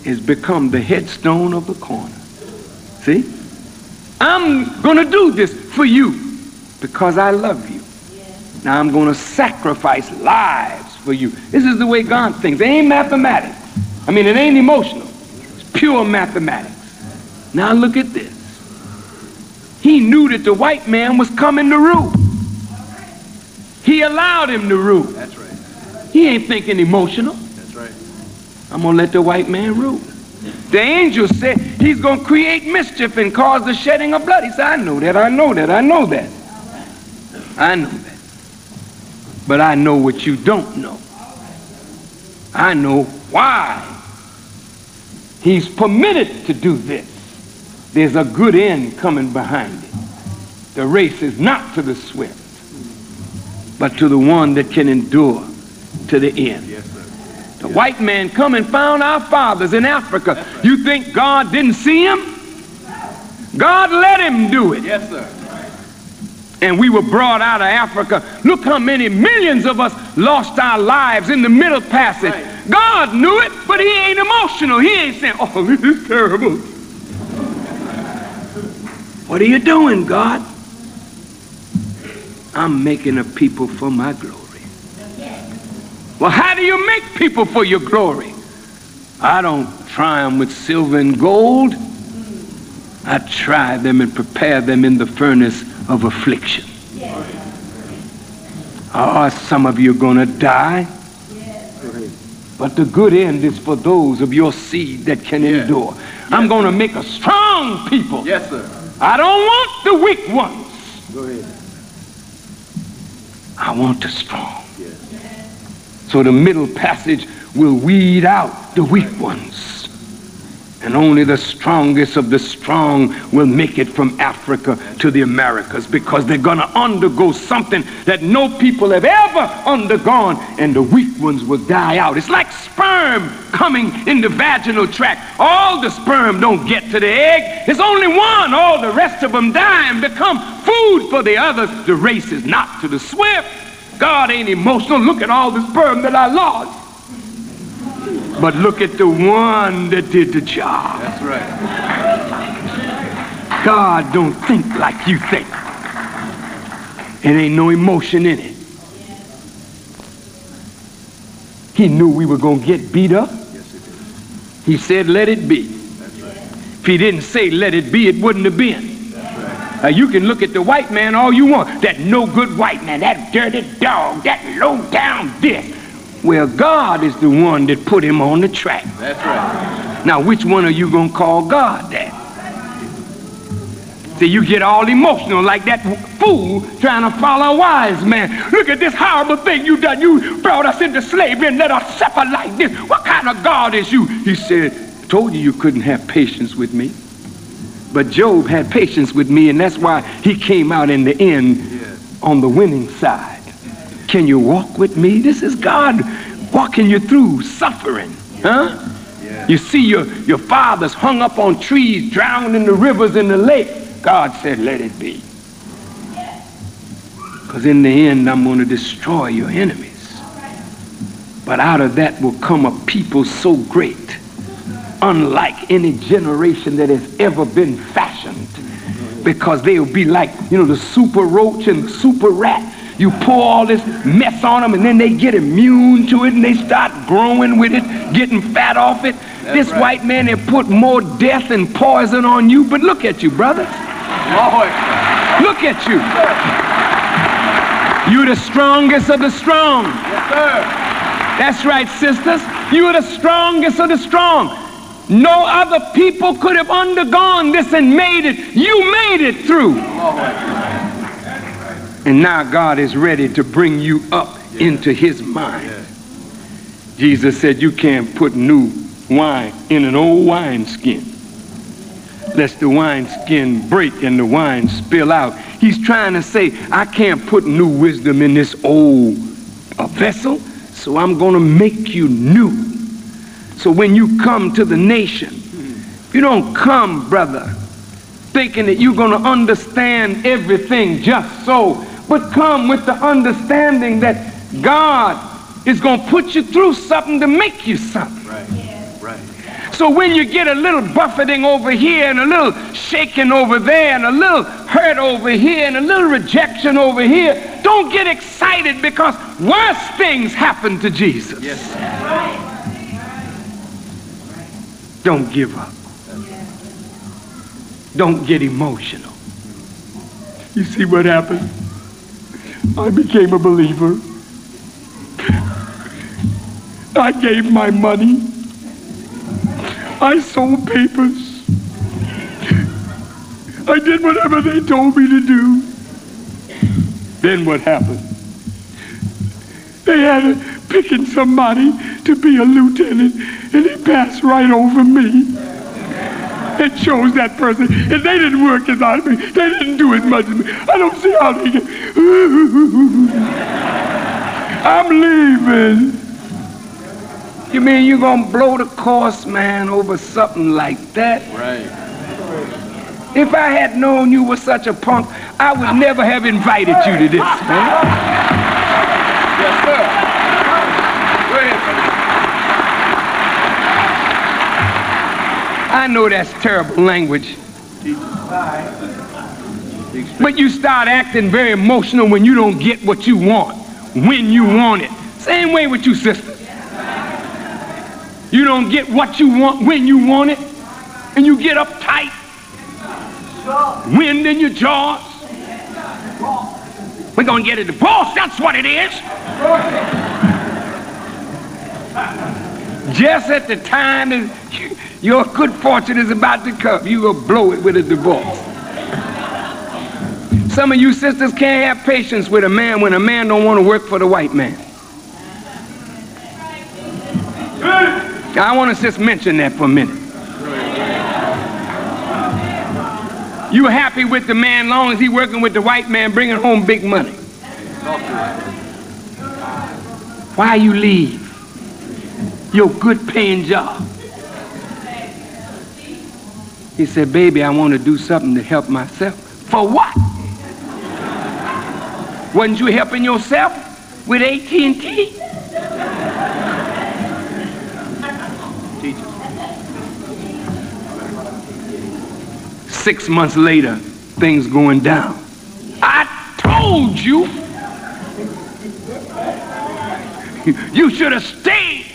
[0.04, 2.14] has become the headstone of the corner.
[3.02, 3.24] See?
[4.20, 6.12] I'm going to do this for you
[6.80, 7.82] because I love you.
[8.62, 11.30] Now I'm going to sacrifice lives for you.
[11.30, 12.60] This is the way God thinks.
[12.60, 13.57] It ain't mathematics.
[14.08, 15.06] I mean, it ain't emotional.
[15.06, 16.74] It's pure mathematics.
[17.52, 18.32] Now look at this.
[19.82, 22.10] he knew that the white man was coming to rule.
[23.84, 25.02] He allowed him to rule.
[25.02, 26.10] That's right.
[26.10, 27.34] He ain't thinking emotional.
[27.34, 27.92] That's right.
[28.72, 30.00] I'm going to let the white man rule.
[30.70, 34.42] The angel said he's going to create mischief and cause the shedding of blood.
[34.42, 36.30] He said, I know that, I know that, I know that.
[37.58, 38.18] I know that.
[39.46, 40.98] But I know what you don't know.
[42.54, 43.96] I know why
[45.48, 47.06] he's permitted to do this.
[47.92, 49.90] There's a good end coming behind it.
[50.74, 55.44] The race is not to the swift, but to the one that can endure
[56.08, 56.66] to the end.
[56.66, 57.66] Yes, sir.
[57.66, 60.46] The white man come and found our fathers in Africa.
[60.62, 62.34] You think God didn't see him?
[63.56, 64.84] God let him do it.
[64.84, 65.26] Yes, sir.
[66.60, 68.22] And we were brought out of Africa.
[68.44, 72.32] Look how many millions of us lost our lives in the middle passage.
[72.32, 72.57] Right.
[72.68, 74.78] God knew it, but he ain't emotional.
[74.78, 76.56] He ain't saying, oh, this is terrible.
[79.26, 80.44] What are you doing, God?
[82.54, 84.36] I'm making a people for my glory.
[86.18, 88.34] Well, how do you make people for your glory?
[89.20, 91.74] I don't try them with silver and gold.
[93.04, 96.64] I try them and prepare them in the furnace of affliction.
[98.94, 100.88] Oh, some of you going to die.
[102.58, 105.62] But the good end is for those of your seed that can Yeah.
[105.62, 105.94] endure.
[106.30, 108.26] I'm going to make a strong people.
[108.26, 108.68] Yes, sir.
[109.00, 110.66] I don't want the weak ones.
[111.14, 111.46] Go ahead.
[113.56, 114.62] I want the strong.
[114.78, 114.92] Yes.
[116.08, 119.77] So the middle passage will weed out the weak ones.
[120.80, 125.88] And only the strongest of the strong will make it from Africa to the Americas
[125.88, 131.18] because they're going to undergo something that no people have ever undergone, and the weak
[131.18, 132.16] ones will die out.
[132.16, 135.40] It's like sperm coming in the vaginal tract.
[135.40, 137.66] All the sperm don't get to the egg.
[137.66, 138.54] There's only one.
[138.54, 141.70] All the rest of them die and become food for the others.
[141.86, 143.48] The race is not to the swift.
[143.98, 145.00] God ain't emotional.
[145.00, 146.87] Look at all the sperm that I lost.
[148.40, 151.00] But look at the one that did the job.
[151.00, 152.04] That's right.
[153.64, 155.48] God don't think like you think.
[157.24, 158.54] It ain't no emotion in it.
[161.74, 163.28] He knew we were going to get beat up.
[163.30, 164.64] Yes, it is.
[164.64, 165.62] He said, let it be.
[165.62, 166.36] That's right.
[166.36, 169.12] If he didn't say let it be, it wouldn't have been.
[169.12, 169.82] Right.
[169.82, 171.82] Now, you can look at the white man all you want.
[171.82, 175.77] That no good white man, that dirty dog, that low down this.
[176.24, 178.84] Well, God is the one that put him on the track.
[178.98, 180.02] That's right.
[180.04, 182.14] Now, which one are you going to call God that?
[184.18, 185.80] See, you get all emotional like that
[186.18, 188.50] fool trying to follow a wise man.
[188.50, 190.00] Look at this horrible thing you done.
[190.00, 192.76] You brought us into slavery and let us suffer like this.
[192.88, 194.06] What kind of God is you?
[194.06, 194.72] He said,
[195.08, 196.92] told you you couldn't have patience with me.
[197.92, 201.62] But Job had patience with me, and that's why he came out in the end
[202.20, 203.37] on the winning side.
[204.08, 205.20] Can you walk with me?
[205.20, 206.00] This is God
[206.52, 208.10] walking you through suffering.
[208.40, 208.88] Huh?
[209.22, 209.50] Yes.
[209.50, 213.36] You see your, your fathers hung up on trees, drowned in the rivers in the
[213.36, 213.68] lake.
[214.00, 215.22] God said, let it be.
[217.42, 220.20] Because in the end, I'm going to destroy your enemies.
[221.44, 224.16] But out of that will come a people so great,
[225.02, 228.48] unlike any generation that has ever been fashioned.
[229.24, 232.76] Because they'll be like, you know, the super roach and the super rat.
[232.98, 236.44] You pour all this mess on them and then they get immune to it and
[236.44, 239.14] they start growing with it, getting fat off it.
[239.44, 239.80] this right.
[239.80, 243.62] white man have put more death and poison on you, but look at you, brother.
[243.62, 244.68] Lord.
[245.46, 246.02] Look at you.
[248.12, 249.84] You're the strongest of the strong.
[249.84, 250.88] Yes, sir.
[251.38, 252.42] That's right, sisters.
[252.72, 254.48] You are the strongest of the strong.
[255.08, 258.36] No other people could have undergone this and made it.
[258.56, 259.76] You made it through.
[262.08, 265.70] And now God is ready to bring you up into his mind.
[266.96, 268.72] Jesus said you can't put new
[269.10, 271.04] wine in an old wineskin.
[272.34, 275.38] Lest the wineskin break and the wine spill out.
[275.60, 279.18] He's trying to say, I can't put new wisdom in this old
[279.78, 282.52] uh, vessel, so I'm going to make you new.
[283.58, 285.34] So when you come to the nation,
[286.14, 287.44] you don't come, brother,
[288.32, 294.34] thinking that you're going to understand everything just so, but come with the understanding that
[294.62, 298.26] God is going to put you through something to make you something.
[298.26, 298.48] Right.
[299.02, 299.74] Right.
[299.74, 303.94] So when you get a little buffeting over here and a little shaking over there
[303.94, 308.80] and a little hurt over here and a little rejection over here, don't get excited
[308.80, 311.42] because worse things happen to Jesus.
[311.42, 311.74] Yes.
[311.74, 312.46] Right.
[315.04, 315.72] Don't give up.
[317.96, 319.12] Don't get emotional.
[320.54, 321.48] You see what happened?
[322.76, 323.98] I became a believer.
[326.96, 328.20] I gave my money.
[330.00, 331.46] I sold papers.
[333.68, 335.62] I did whatever they told me to do.
[337.20, 338.00] Then what happened?
[339.84, 341.72] They had to picking somebody
[342.04, 343.14] to be a lieutenant,
[343.54, 345.47] and he passed right over me.
[346.60, 349.16] It chose that person, and they didn't work as hard as me.
[349.16, 350.50] They didn't do as much as me.
[350.50, 351.62] I don't see how they get.
[354.64, 355.98] I'm leaving.
[357.52, 361.22] You mean you're gonna blow the course, man, over something like that?
[361.34, 361.64] Right.
[363.16, 365.06] If I had known you were such a punk,
[365.40, 368.07] I would never have invited you to this, man.
[375.88, 377.36] Know that's terrible language.
[380.20, 383.56] But you start acting very emotional when you don't get what you want,
[383.94, 384.90] when you want it.
[385.18, 386.34] Same way with you, sister.
[388.30, 390.38] You don't get what you want when you want it,
[391.16, 392.12] and you get uptight,
[393.96, 395.02] wind in your jaws.
[397.16, 398.92] We're gonna get a divorce, that's what it is.
[402.96, 404.30] Just at the time that
[405.00, 408.38] your good fortune is about to come, you gonna blow it with a divorce.
[410.52, 413.60] Some of you sisters can't have patience with a man when a man don't want
[413.60, 414.58] to work for the white man.
[418.36, 419.96] I want to just mention that for a minute.
[423.52, 426.66] You happy with the man long as he working with the white man bringing home
[426.66, 427.12] big money.
[430.34, 431.24] Why you leave
[432.52, 433.82] your good paying job?
[436.78, 439.16] He said, baby, I want to do something to help myself.
[439.16, 439.96] For what?
[442.32, 445.14] Wasn't you helping yourself with AT&T?
[452.68, 455.18] Six months later, things going down.
[455.82, 456.06] I
[456.38, 457.24] told you
[460.72, 461.86] you should have stayed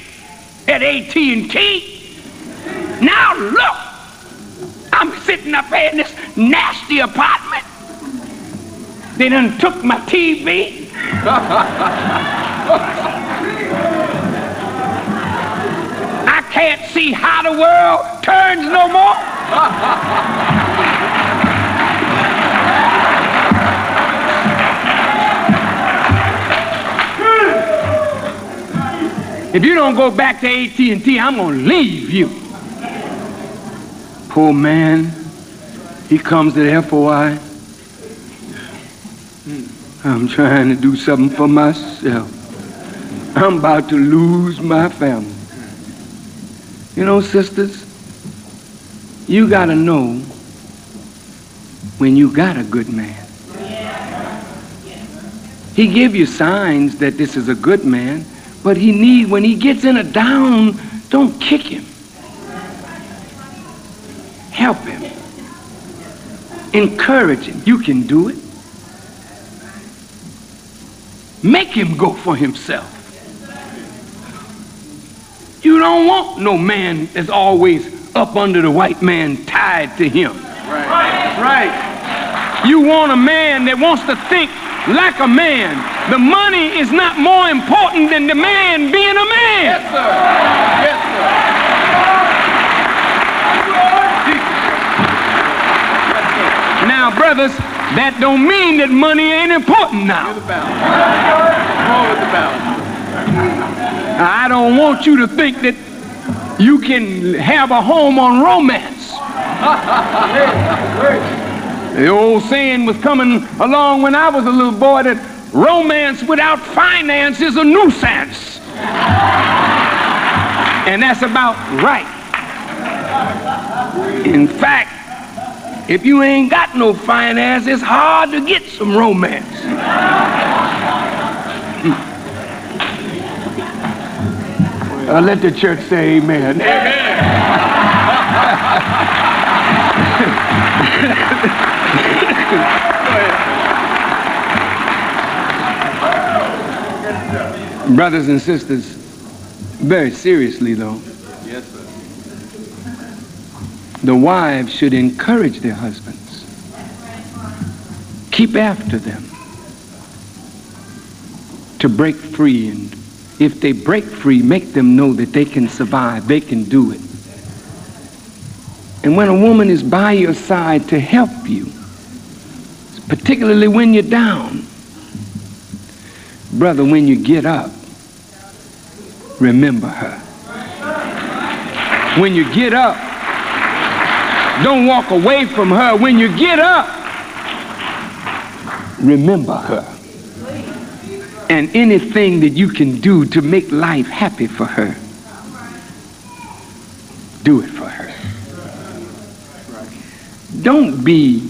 [0.67, 2.19] at AT&T.
[3.02, 3.83] Now look,
[4.93, 7.63] I'm sitting up here in this nasty apartment.
[9.17, 10.89] They done took my TV.
[16.25, 19.15] I can't see how the world turns no more.
[29.56, 32.42] If you don't go back to AT&T, I'm gonna leave you.
[34.34, 35.13] Poor man,
[36.10, 37.38] he comes to the FOI.
[40.04, 43.38] I'm trying to do something for myself.
[43.38, 45.36] I'm about to lose my family.
[46.96, 47.86] You know, sisters,
[49.30, 50.15] you gotta know
[52.00, 53.24] when you got a good man.
[55.76, 58.26] He give you signs that this is a good man,
[58.63, 60.76] but he need when he gets in a down,
[61.10, 61.86] don't kick him.
[66.74, 67.62] Encourage him.
[67.66, 68.38] You can do it.
[71.44, 72.90] Make him go for himself.
[75.64, 80.34] You don't want no man that's always up under the white man tied to him.
[80.68, 81.38] Right.
[81.40, 82.66] Right.
[82.68, 84.52] You want a man that wants to think
[84.88, 85.80] like a man.
[86.12, 89.64] The money is not more important than the man being a man.
[89.64, 90.12] Yes, sir.
[90.84, 91.53] Yes, sir.
[96.88, 97.56] Now, brothers,
[97.96, 100.34] that don't mean that money ain't important now.
[100.34, 100.80] The balance.
[101.88, 102.63] More with the balance.
[104.19, 105.75] I don't want you to think that
[106.60, 109.12] you can have a home on romance.
[111.96, 115.17] the old saying was coming along when I was a little boy that
[115.54, 118.60] romance without finance is a nuisance.
[120.88, 122.08] and that's about right.
[124.25, 125.02] In fact,
[125.90, 129.46] if you ain't got no finance, it's hard to get some romance.
[135.06, 136.62] Uh, let the church say amen.
[136.62, 136.94] Amen.
[147.96, 148.86] Brothers and sisters,
[149.84, 151.00] very seriously though.
[154.04, 156.43] The wives should encourage their husbands.
[158.31, 159.23] Keep after them
[161.79, 162.69] to break free.
[162.69, 162.91] And
[163.39, 166.99] if they break free, make them know that they can survive, they can do it.
[169.04, 171.67] And when a woman is by your side to help you,
[173.08, 174.65] particularly when you're down,
[176.54, 177.71] brother, when you get up,
[179.39, 180.19] remember her.
[182.21, 183.13] When you get up,
[184.62, 185.95] don't walk away from her.
[185.95, 186.87] When you get up,
[188.99, 189.89] remember her.
[191.49, 194.95] And anything that you can do to make life happy for her,
[197.43, 198.13] do it for her.
[200.62, 201.49] Don't be,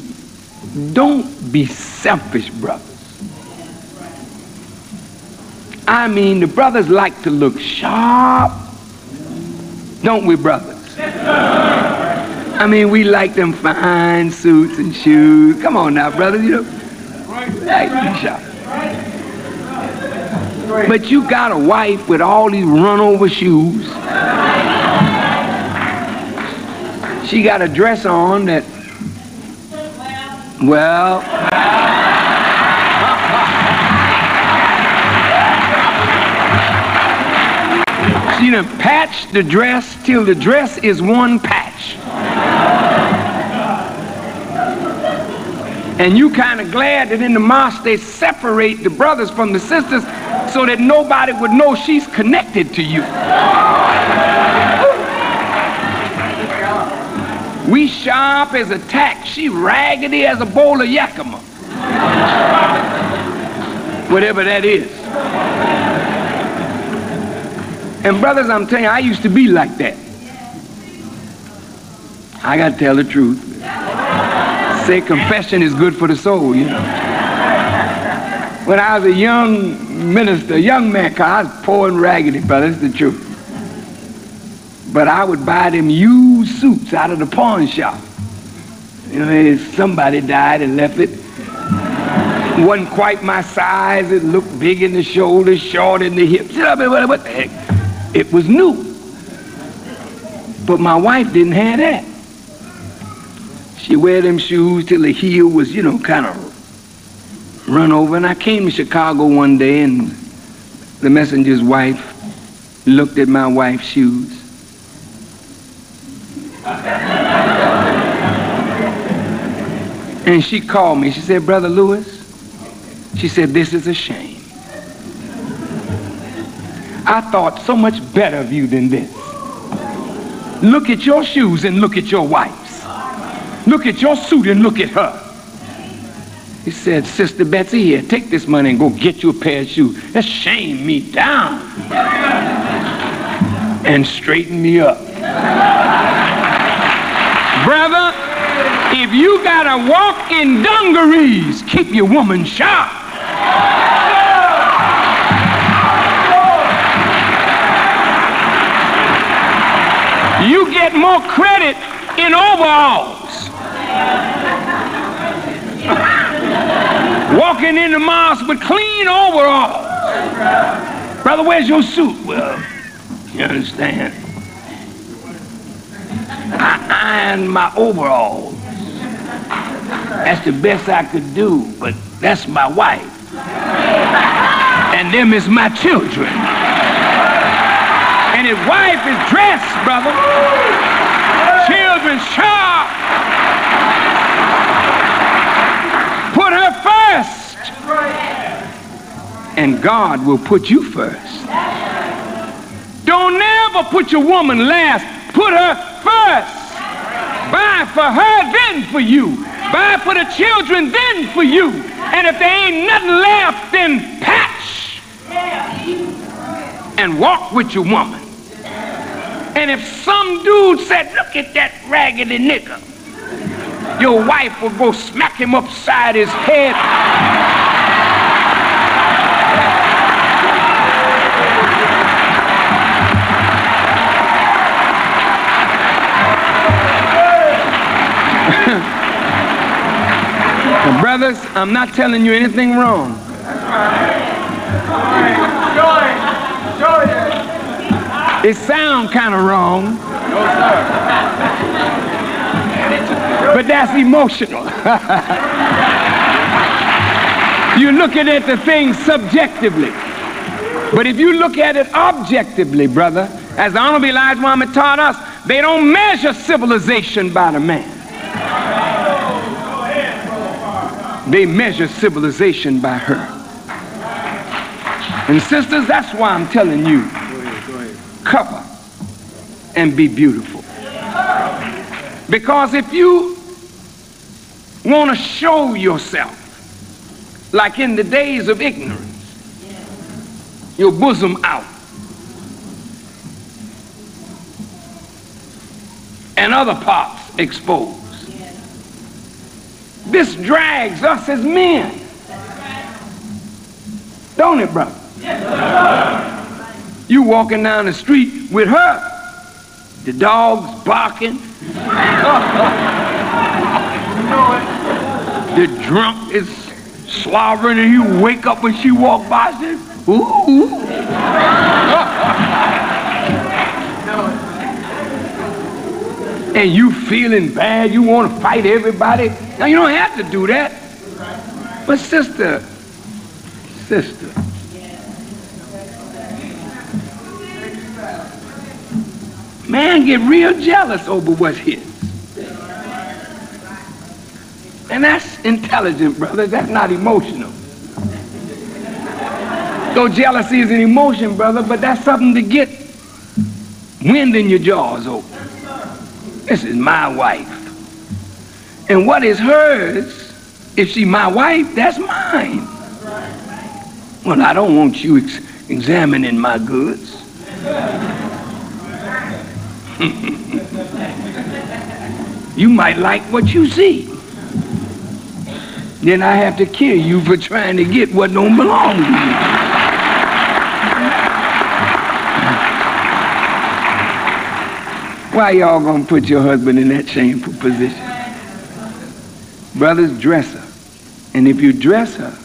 [0.93, 2.89] don't be selfish, brothers.
[5.87, 8.53] I mean, the brothers like to look sharp,
[10.01, 10.97] don't we, brothers?
[12.55, 15.61] I mean, we like them fine suits and shoes.
[15.61, 16.79] Come on now, brother, you know.
[18.21, 18.41] Sharp.
[20.87, 23.85] But you got a wife with all these run-over shoes.
[27.29, 28.63] She got a dress on that,
[30.61, 31.21] well,
[38.39, 41.62] she done patched the dress till the dress is one patch.
[46.03, 49.59] And you kind of glad that in the mosque they separate the brothers from the
[49.59, 50.03] sisters
[50.51, 53.01] so that nobody would know she's connected to you.
[57.71, 59.25] We sharp as a tack.
[59.25, 61.37] She raggedy as a bowl of yakima.
[64.11, 64.91] Whatever that is.
[68.05, 69.95] And brothers, I'm telling you, I used to be like that.
[72.43, 73.51] I got to tell the truth.
[74.85, 76.81] Say confession is good for the soul, you know.
[78.65, 82.79] When I was a young minister, young man, I was poor and raggedy, brother, it's
[82.79, 83.29] the truth.
[84.93, 87.99] But I would buy them used suits out of the pawn shop.
[89.09, 91.09] You know, somebody died and left it.
[92.65, 94.11] Wasn't quite my size.
[94.11, 96.55] It looked big in the shoulders, short in the hips.
[96.55, 98.15] What the heck?
[98.15, 98.73] It was new.
[100.65, 102.05] But my wife didn't have that.
[103.83, 108.15] She wear them shoes till the heel was, you know, kind of run over.
[108.15, 110.09] And I came to Chicago one day and
[111.01, 112.09] the messenger's wife
[112.87, 114.39] looked at my wife's shoes.
[120.25, 121.11] And she called me.
[121.11, 122.07] She said, Brother Louis,
[123.17, 124.37] she said, this is a shame.
[127.05, 129.11] I thought so much better of you than this.
[130.63, 132.62] Look at your shoes and look at your wife's.
[133.73, 135.19] Look at your suit and look at her.
[136.63, 139.67] He said, Sister Betsy, here, take this money and go get you a pair of
[139.67, 140.13] shoes.
[140.13, 141.59] That shame me down
[143.83, 144.99] and straighten me up.
[147.65, 148.13] Brother,
[148.93, 152.91] if you gotta walk in dungarees, keep your woman sharp.
[160.47, 161.75] You get more credit
[162.19, 163.22] in overalls.
[167.39, 169.87] Walking in the mosque with clean overalls.
[171.23, 172.25] Brother, where's your suit?
[172.25, 172.61] Well,
[173.33, 174.13] you understand.
[176.55, 178.55] I ironed my overalls.
[180.23, 183.35] That's the best I could do, but that's my wife.
[184.95, 186.29] And them is my children.
[188.35, 190.13] And his wife is dressed, brother.
[191.67, 192.87] Children sharp.
[196.33, 197.57] Put her first.
[199.55, 201.45] And God will put you first.
[203.05, 205.05] Don't never put your woman last.
[205.33, 206.63] Put her first.
[207.51, 209.37] Buy for her, then for you.
[209.71, 211.69] Buy for the children, then for you.
[211.69, 215.01] And if there ain't nothing left, then patch.
[216.97, 218.21] And walk with your woman.
[219.55, 222.79] And if some dude said, look at that raggedy nigger,
[224.01, 226.73] your wife will go smack him upside his head.
[241.23, 243.11] Brothers, I'm not telling you anything wrong.
[248.45, 249.95] It sounds kind of wrong.
[253.55, 254.63] But that's emotional.
[257.79, 259.91] You're looking at the thing subjectively.
[260.93, 265.15] But if you look at it objectively, brother, as the Honorable Elijah Muhammad taught us,
[265.47, 267.92] they don't measure civilization by the man.
[271.33, 273.15] They measure civilization by her.
[275.27, 277.09] And sisters, that's why I'm telling you,
[278.23, 278.63] cover
[279.75, 280.61] and be beautiful.
[282.29, 283.35] Because if you
[284.85, 289.01] want to show yourself like in the days of ignorance,
[290.77, 291.65] your bosom out.
[296.37, 298.02] And other parts exposed.
[300.13, 301.99] This drags us as men.
[304.37, 304.93] Don't it, brother?
[307.07, 311.33] You walking down the street with her, the dog's barking.
[315.55, 316.47] the drunk is
[317.07, 320.79] slobbering and you wake up when she walk by and ooh.
[326.55, 329.29] and you feeling bad, you want to fight everybody.
[329.57, 330.71] Now you don't have to do that.
[331.85, 332.59] But sister,
[333.87, 334.27] sister,
[339.69, 341.83] man get real jealous over what's his.
[344.89, 346.45] And that's intelligent, brother.
[346.45, 347.51] That's not emotional.
[349.95, 352.69] Though jealousy is an emotion, brother, but that's something to get
[354.03, 355.42] wind in your jaws over.
[356.53, 357.49] This is my wife.
[358.87, 360.31] And what is hers,
[360.77, 362.67] if she my wife, that's mine.
[364.23, 367.11] Well, I don't want you ex examining my goods.
[372.55, 374.13] you might like what you see
[376.03, 379.62] then I have to kill you for trying to get what don't belong to you.
[385.33, 387.99] Why y'all gonna put your husband in that shameful position?
[389.75, 390.63] Brothers, dress her.
[391.33, 392.37] And if you dress her,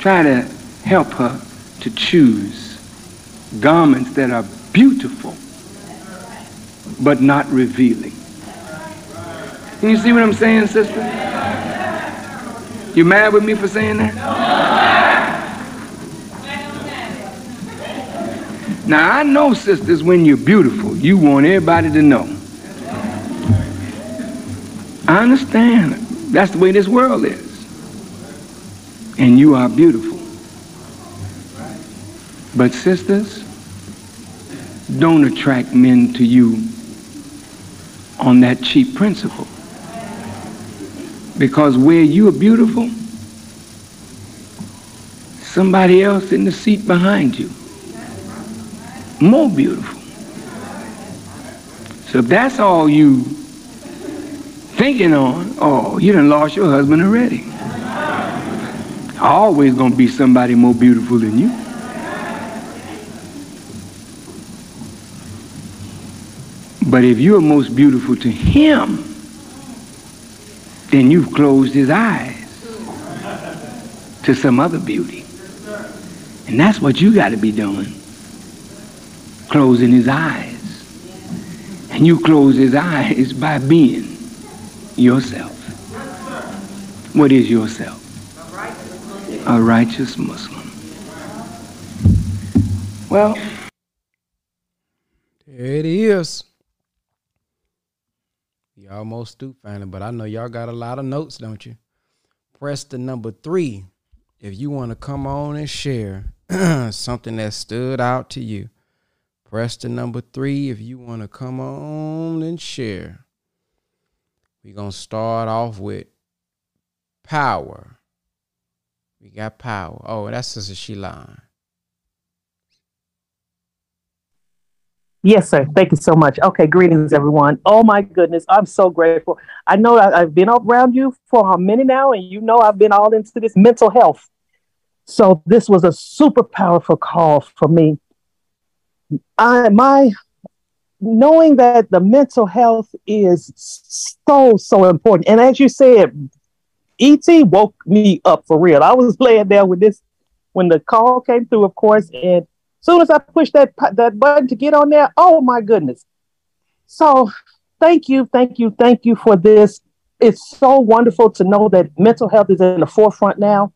[0.00, 0.42] try to
[0.82, 1.40] help her
[1.82, 2.80] to choose
[3.60, 5.36] garments that are beautiful
[7.00, 8.12] but not revealing.
[9.78, 11.00] Can you see what I'm saying, sister?
[12.96, 14.45] You mad with me for saying that?
[18.86, 22.22] Now, I know, sisters, when you're beautiful, you want everybody to know.
[25.08, 25.94] I understand.
[26.32, 27.44] That's the way this world is.
[29.18, 30.16] And you are beautiful.
[32.56, 33.42] But, sisters,
[35.00, 36.68] don't attract men to you
[38.20, 39.48] on that cheap principle.
[41.38, 42.88] Because where you are beautiful,
[45.44, 47.50] somebody else in the seat behind you,
[49.20, 50.00] more beautiful.
[52.10, 53.22] So if that's all you
[54.76, 57.44] thinking on, oh, you done lost your husband already.
[59.20, 61.48] Always gonna be somebody more beautiful than you.
[66.88, 69.02] But if you're most beautiful to him,
[70.90, 72.44] then you've closed his eyes
[74.22, 75.24] to some other beauty.
[76.46, 77.95] And that's what you got to be doing.
[79.48, 80.54] Closing his eyes.
[81.90, 84.16] And you close his eyes by being
[84.96, 85.52] yourself.
[87.14, 88.02] What is yourself?
[89.46, 90.70] A righteous Muslim.
[93.08, 93.38] Well,
[95.46, 96.44] there it is.
[98.74, 101.76] Y'all most stoop finding, but I know y'all got a lot of notes, don't you?
[102.58, 103.84] Press the number three
[104.40, 106.34] if you want to come on and share
[106.90, 108.68] something that stood out to you.
[109.50, 113.24] Press the number three if you want to come on and share.
[114.64, 116.08] We're going to start off with
[117.22, 118.00] power.
[119.20, 120.02] We got power.
[120.04, 121.42] Oh, that's Sister Sheila.
[125.22, 125.66] Yes, sir.
[125.74, 126.40] Thank you so much.
[126.40, 127.60] Okay, greetings, everyone.
[127.64, 129.38] Oh my goodness, I'm so grateful.
[129.66, 132.78] I know I, have been around you for a minute now, and you know I've
[132.78, 134.28] been all into this mental health.
[135.04, 137.98] So this was a super powerful call for me.
[139.38, 140.12] I my
[141.00, 143.52] knowing that the mental health is
[144.26, 146.30] so so important, and as you said,
[146.98, 148.82] ET woke me up for real.
[148.82, 150.02] I was laying there with this
[150.52, 152.46] when the call came through, of course, and
[152.80, 156.04] soon as I pushed that that button to get on there, oh my goodness.
[156.86, 157.30] So
[157.80, 159.80] thank you, thank you, thank you for this.
[160.18, 163.72] It's so wonderful to know that mental health is in the forefront now.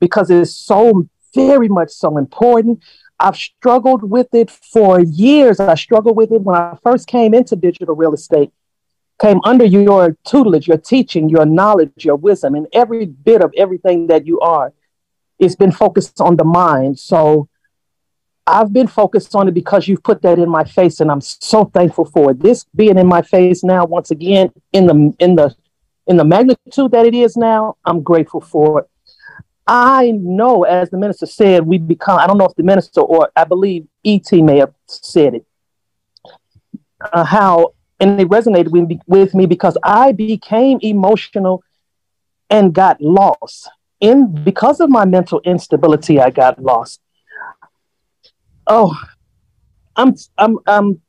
[0.00, 2.82] because it's so very much so important.
[3.20, 5.60] I've struggled with it for years.
[5.60, 8.52] I struggled with it when I first came into digital real estate,
[9.20, 14.06] came under your tutelage, your teaching, your knowledge, your wisdom, and every bit of everything
[14.06, 14.72] that you are.
[15.38, 16.98] It's been focused on the mind.
[16.98, 17.48] So
[18.46, 21.64] I've been focused on it because you've put that in my face, and I'm so
[21.66, 22.40] thankful for it.
[22.40, 25.54] This being in my face now, once again, in the in the
[26.06, 28.90] in the magnitude that it is now, I'm grateful for it.
[29.68, 33.30] I know, as the minister said, we become, I don't know if the minister or
[33.36, 34.40] I believe E.T.
[34.40, 35.46] may have said it,
[37.12, 41.62] uh, how, and it resonated with me, with me because I became emotional
[42.48, 43.68] and got lost.
[44.00, 47.00] In because of my mental instability, I got lost.
[48.66, 48.98] Oh,
[49.96, 51.02] I'm I'm I'm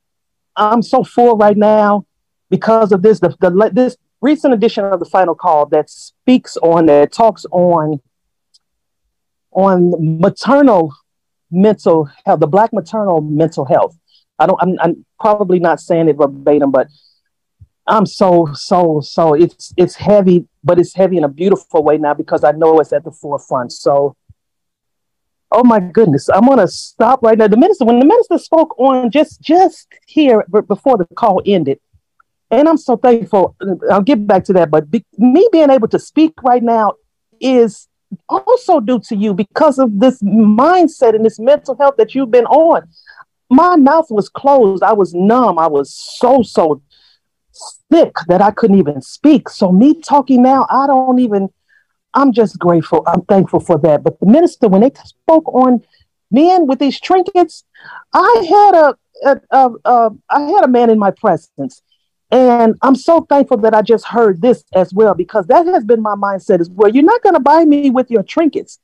[0.55, 2.07] I'm so full right now
[2.49, 3.19] because of this.
[3.19, 8.01] The, the this recent edition of the final call that speaks on that talks on
[9.59, 10.93] on maternal
[11.51, 13.97] mental health, the black maternal mental health.
[14.37, 16.87] I don't I'm, I'm probably not saying it verbatim, but
[17.87, 22.13] I'm so so so it's it's heavy, but it's heavy in a beautiful way now
[22.13, 23.73] because I know it's at the forefront.
[23.73, 24.15] So
[25.51, 27.47] oh my goodness, I'm gonna stop right now.
[27.47, 31.79] The minister, when the minister spoke on just just here before the call ended,
[32.49, 33.55] and I'm so thankful.
[33.91, 36.93] I'll get back to that, but be, me being able to speak right now
[37.41, 37.88] is
[38.27, 42.45] also due to you because of this mindset and this mental health that you've been
[42.45, 42.87] on.
[43.49, 44.83] My mouth was closed.
[44.83, 45.57] I was numb.
[45.57, 46.81] I was so so
[47.91, 49.49] sick that I couldn't even speak.
[49.49, 51.49] So me talking now, I don't even.
[52.15, 53.03] I'm just grateful.
[53.05, 54.03] I'm thankful for that.
[54.03, 55.83] But the minister, when they spoke on
[56.31, 57.63] men with these trinkets,
[58.13, 61.81] I had a, a, a, a I had a man in my presence
[62.31, 66.01] and I'm so thankful that I just heard this as well, because that has been
[66.01, 66.89] my mindset as well.
[66.89, 68.79] You're not going to buy me with your trinkets.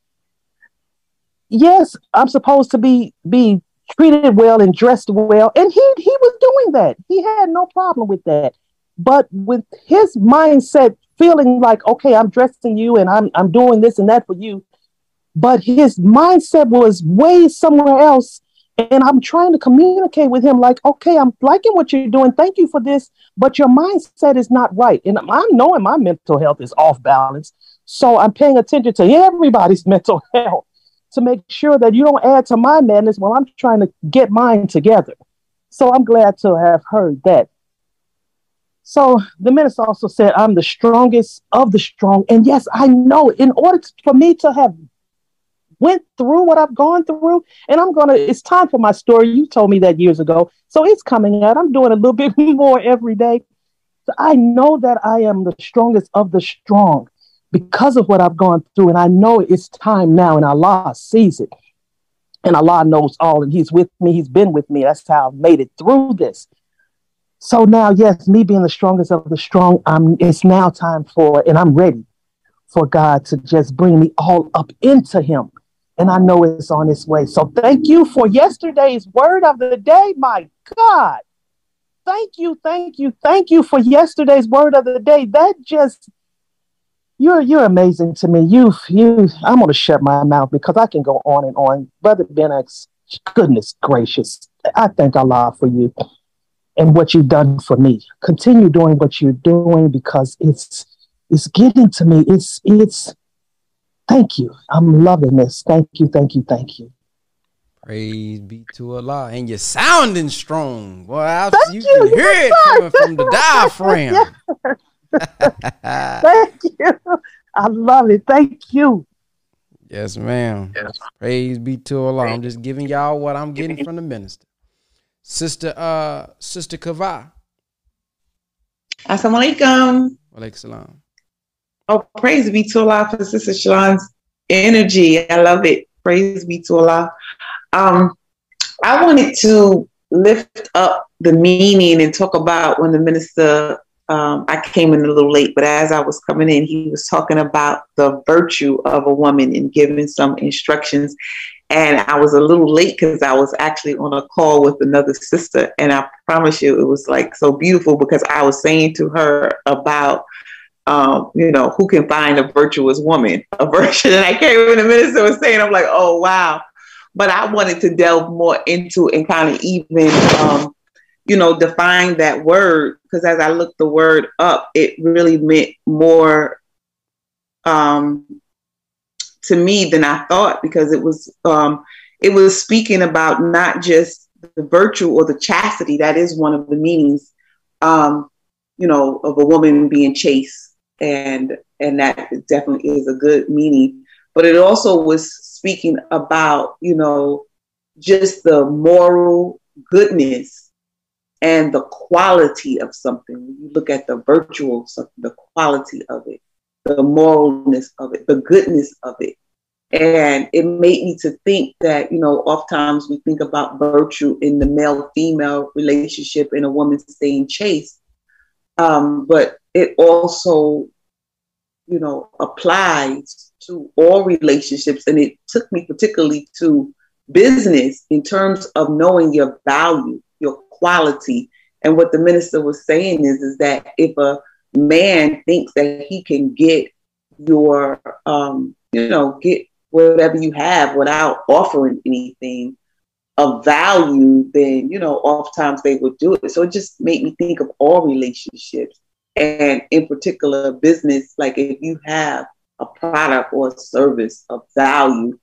[1.49, 3.61] Yes, I'm supposed to be be
[3.95, 5.51] treated well and dressed well.
[5.55, 6.97] And he he was doing that.
[7.07, 8.55] He had no problem with that.
[8.97, 13.99] But with his mindset feeling like, okay, I'm dressing you and I'm I'm doing this
[13.99, 14.65] and that for you.
[15.35, 18.41] But his mindset was way somewhere else
[18.77, 22.33] and I'm trying to communicate with him, like, okay, I'm liking what you're doing.
[22.33, 25.01] Thank you for this, but your mindset is not right.
[25.05, 27.53] And I'm knowing my mental health is off balance.
[27.85, 30.65] So I'm paying attention to everybody's mental health
[31.13, 34.29] to make sure that you don't add to my madness while I'm trying to get
[34.29, 35.13] mine together.
[35.69, 37.49] So I'm glad to have heard that.
[38.83, 42.25] So the minister also said, I'm the strongest of the strong.
[42.29, 44.75] And yes, I know in order to, for me to have
[45.79, 48.13] went through what I've gone through, and I'm gonna.
[48.13, 49.29] It's time for my story.
[49.29, 51.57] You told me that years ago, so it's coming out.
[51.57, 53.43] I'm doing a little bit more every day.
[54.05, 57.09] So I know that I am the strongest of the strong
[57.51, 61.39] because of what I've gone through, and I know it's time now, and Allah sees
[61.39, 61.49] it,
[62.43, 64.13] and Allah knows all, and He's with me.
[64.13, 64.83] He's been with me.
[64.83, 66.47] That's how I've made it through this.
[67.39, 70.17] So now, yes, me being the strongest of the strong, I'm.
[70.19, 72.05] It's now time for, and I'm ready
[72.67, 75.51] for God to just bring me all up into Him
[75.97, 77.25] and I know it's on its way.
[77.25, 80.13] So thank you for yesterday's word of the day.
[80.17, 81.19] My God.
[82.05, 85.25] Thank you, thank you, thank you for yesterday's word of the day.
[85.25, 86.09] That just
[87.17, 88.41] you're you're amazing to me.
[88.41, 91.89] You you I'm gonna shut my mouth because I can go on and on.
[92.01, 92.87] Brother Ben X,
[93.33, 94.39] goodness gracious.
[94.75, 95.93] I thank Allah for you
[96.77, 98.05] and what you've done for me.
[98.21, 100.85] Continue doing what you're doing because it's
[101.29, 102.23] it's getting to me.
[102.27, 103.15] It's it's
[104.07, 104.53] Thank you.
[104.69, 105.63] I'm loving this.
[105.65, 106.91] Thank you, thank you, thank you.
[107.83, 109.29] Praise be to Allah.
[109.31, 111.05] And you're sounding strong.
[111.05, 114.15] Boy, I, you, you, can hear it coming from the diaphragm.
[116.21, 116.99] thank you.
[117.55, 118.23] I love it.
[118.27, 119.05] Thank you.
[119.87, 120.73] Yes, ma'am.
[120.75, 120.97] Yes.
[121.19, 122.25] Praise be to Allah.
[122.27, 124.45] I'm just giving y'all what I'm getting from the minister.
[125.21, 127.31] Sister uh Sister Kava.
[129.07, 130.17] Assalamu alaikum.
[130.35, 131.01] Walaikum salam.
[131.87, 134.09] Oh, praise be to Allah for Sister Shalon's
[134.49, 135.29] energy.
[135.29, 135.87] I love it.
[136.03, 137.13] Praise be to Allah.
[137.73, 138.15] Um,
[138.83, 143.77] I wanted to lift up the meaning and talk about when the minister,
[144.09, 147.05] um, I came in a little late, but as I was coming in, he was
[147.05, 151.15] talking about the virtue of a woman and giving some instructions.
[151.69, 155.13] And I was a little late because I was actually on a call with another
[155.13, 155.71] sister.
[155.77, 159.51] And I promise you, it was like so beautiful because I was saying to her
[159.67, 160.25] about
[160.87, 164.09] um, you know, who can find a virtuous woman, a virtue.
[164.09, 166.61] And I came in the minister was saying, I'm like, oh, wow.
[167.15, 170.09] But I wanted to delve more into and kind of even,
[170.39, 170.75] um,
[171.25, 172.97] you know, define that word.
[173.03, 176.59] Because as I looked the word up, it really meant more
[177.63, 178.41] um,
[179.43, 181.83] to me than I thought because it was um,
[182.21, 185.97] it was speaking about not just the virtue or the chastity.
[185.97, 187.31] That is one of the meanings,
[187.81, 188.29] um,
[188.77, 190.64] you know, of a woman being chaste,
[190.99, 194.05] and and that definitely is a good meaning.
[194.33, 197.45] But it also was speaking about you know
[197.99, 200.71] just the moral goodness
[201.41, 203.35] and the quality of something.
[203.35, 206.41] When you look at the virtual something, the quality of it,
[206.85, 209.35] the moralness of it, the goodness of it.
[209.91, 214.59] And it made me to think that, you know, oftentimes we think about virtue in
[214.59, 218.01] the male female relationship and a woman staying chaste.
[218.77, 220.87] Um, but it also,
[221.85, 225.05] you know, applies to all relationships.
[225.05, 226.95] And it took me particularly to
[227.31, 231.49] business in terms of knowing your value, your quality.
[231.83, 234.39] And what the minister was saying is, is that if a
[234.75, 236.89] man thinks that he can get
[237.37, 242.77] your, um, you know, get whatever you have without offering anything
[243.37, 246.49] of value, then, you know, oftentimes they would do it.
[246.49, 249.01] So it just made me think of all relationships
[249.35, 251.33] and in particular business.
[251.37, 252.45] Like if you have
[252.79, 255.37] a product or a service of value,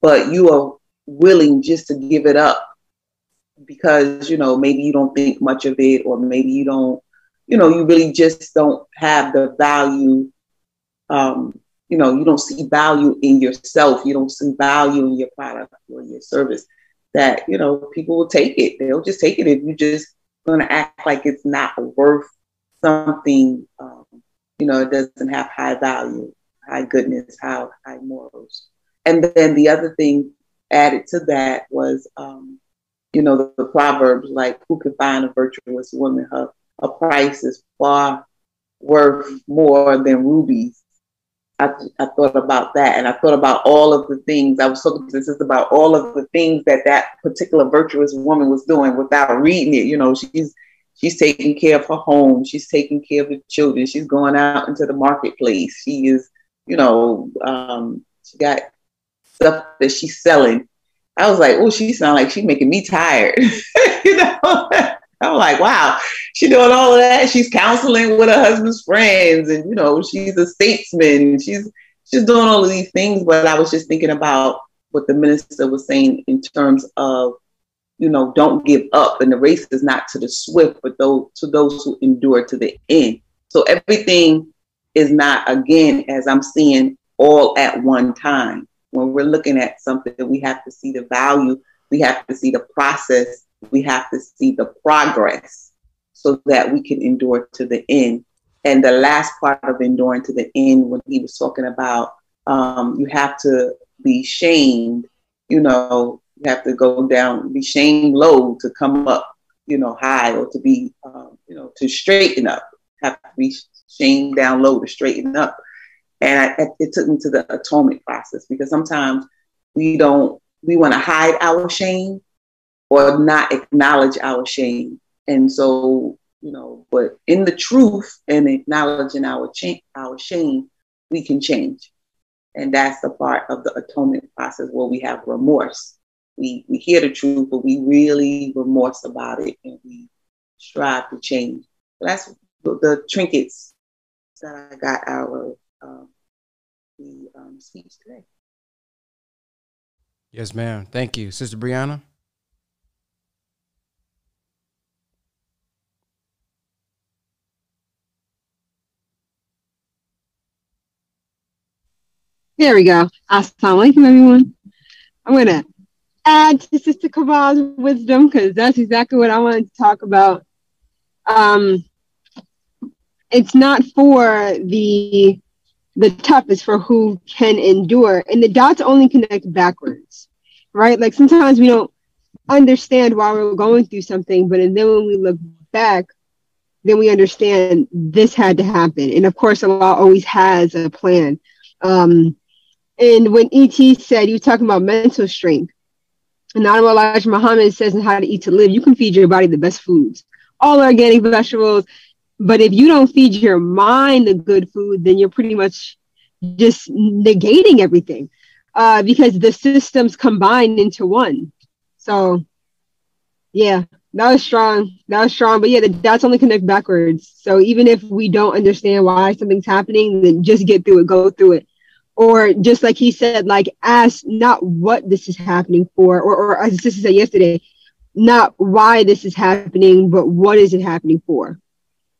[0.00, 0.76] but you are
[1.06, 2.64] willing just to give it up
[3.64, 7.02] because you know maybe you don't think much of it or maybe you don't
[7.46, 10.30] you know you really just don't have the value
[11.10, 15.28] um, you know you don't see value in yourself you don't see value in your
[15.34, 16.66] product or your service
[17.14, 20.08] that you know people will take it they'll just take it if you just
[20.46, 22.28] going to act like it's not worth
[22.84, 24.04] something um,
[24.58, 26.32] you know it doesn't have high value
[26.68, 28.68] high goodness high high morals
[29.08, 30.32] and then the other thing
[30.70, 32.60] added to that was, um,
[33.12, 36.28] you know, the, the, proverbs like, "Who can find a virtuous woman?
[36.30, 36.50] Her,
[36.80, 38.26] her price is far
[38.80, 40.82] worth more than rubies."
[41.58, 44.60] I, I thought about that, and I thought about all of the things.
[44.60, 48.64] I was so this about all of the things that that particular virtuous woman was
[48.64, 49.86] doing without reading it.
[49.86, 50.54] You know, she's
[50.98, 52.44] she's taking care of her home.
[52.44, 53.86] She's taking care of the children.
[53.86, 55.80] She's going out into the marketplace.
[55.84, 56.30] She is,
[56.66, 58.60] you know, um, she got
[59.34, 60.68] stuff that she's selling.
[61.16, 63.38] I was like, oh, she sounds like she's making me tired.
[64.04, 64.68] you know,
[65.20, 65.98] I'm like, wow,
[66.34, 67.28] she's doing all of that.
[67.28, 71.40] She's counseling with her husband's friends, and you know, she's a statesman.
[71.40, 71.70] She's
[72.04, 73.24] she's doing all of these things.
[73.24, 77.34] But I was just thinking about what the minister was saying in terms of,
[77.98, 81.26] you know, don't give up, and the race is not to the swift, but those
[81.36, 83.20] to those who endure to the end.
[83.48, 84.52] So everything
[84.94, 90.14] is not again, as I'm seeing, all at one time when we're looking at something,
[90.28, 94.20] we have to see the value, we have to see the process, we have to
[94.20, 95.72] see the progress
[96.12, 98.24] so that we can endure to the end.
[98.64, 102.14] And the last part of enduring to the end, when he was talking about
[102.46, 105.06] um, you have to be shamed,
[105.48, 109.34] you know, you have to go down, be shamed low to come up,
[109.66, 112.62] you know, high or to be, um, you know, to straighten up,
[113.02, 113.54] have to be
[113.88, 115.56] shamed down low to straighten up.
[116.20, 119.26] And I, it took me to the atonement process because sometimes
[119.74, 122.20] we don't, we want to hide our shame
[122.88, 125.00] or not acknowledge our shame.
[125.26, 130.70] And so, you know, but in the truth and acknowledging our, cha- our shame,
[131.10, 131.90] we can change.
[132.54, 135.97] And that's the part of the atonement process where we have remorse.
[136.38, 140.08] We, we hear the truth, but we really remorse about it and we
[140.56, 141.64] strive to change.
[142.00, 142.26] That's
[142.62, 143.74] the, the trinkets
[144.40, 146.08] that I got out of um,
[146.98, 148.24] the um, speech today.
[150.30, 150.86] Yes, ma'am.
[150.86, 152.02] Thank you, Sister Brianna.
[162.58, 163.08] There we go.
[163.30, 164.54] Assalamu alaikum, everyone.
[165.24, 165.64] I'm going to
[166.28, 170.44] add to Sister Kaval's wisdom because that's exactly what I wanted to talk about.
[171.26, 171.84] Um,
[173.30, 175.40] it's not for the
[175.96, 178.22] the toughest for who can endure.
[178.30, 180.28] And the dots only connect backwards,
[180.72, 181.00] right?
[181.00, 181.90] Like sometimes we don't
[182.48, 185.38] understand why we're going through something, but and then when we look
[185.72, 186.06] back,
[186.84, 189.12] then we understand this had to happen.
[189.12, 191.40] And of course, Allah always has a plan.
[191.80, 192.36] Um,
[192.98, 195.72] and when ET said, you were talking about mental strength,
[196.54, 199.14] and the Honorable Elijah Muhammad says in How to Eat to Live, you can feed
[199.14, 200.24] your body the best foods,
[200.60, 201.84] all organic vegetables,
[202.38, 205.98] but if you don't feed your mind the good food, then you're pretty much
[206.56, 208.30] just negating everything
[208.74, 211.52] uh, because the systems combine into one.
[211.96, 212.44] So,
[213.52, 213.84] yeah,
[214.14, 214.98] that was strong.
[215.08, 215.60] That was strong.
[215.60, 217.32] But yeah, the dots only connect backwards.
[217.36, 221.30] So even if we don't understand why something's happening, then just get through it, go
[221.30, 221.67] through it.
[222.18, 226.60] Or just like he said, like ask not what this is happening for, or, or
[226.60, 227.60] as sister said yesterday,
[228.12, 231.60] not why this is happening, but what is it happening for?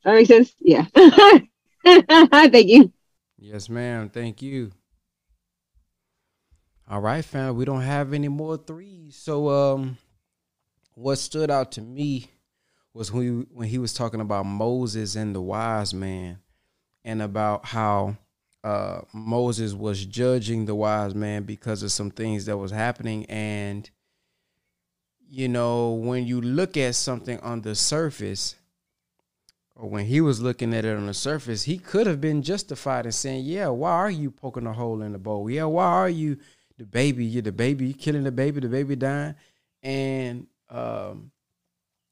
[0.05, 0.55] That makes sense?
[0.61, 0.87] Yeah.
[1.85, 2.93] Thank you.
[3.39, 4.09] Yes, ma'am.
[4.09, 4.71] Thank you.
[6.89, 7.57] All right, fam.
[7.57, 9.17] We don't have any more threes.
[9.17, 9.99] So um
[10.95, 12.31] what stood out to me
[12.95, 16.39] was when he, when he was talking about Moses and the wise man
[17.05, 18.17] and about how
[18.65, 23.25] uh, Moses was judging the wise man because of some things that was happening.
[23.27, 23.89] And
[25.31, 28.57] you know when you look at something on the surface
[29.77, 33.05] or when he was looking at it on the surface he could have been justified
[33.05, 35.51] in saying yeah why are you poking a hole in the bowl?
[35.51, 36.39] Yeah why are you
[36.79, 37.27] the baby?
[37.27, 37.87] You're the baby.
[37.87, 38.61] You're killing the baby.
[38.61, 39.35] The baby dying.
[39.83, 41.31] And um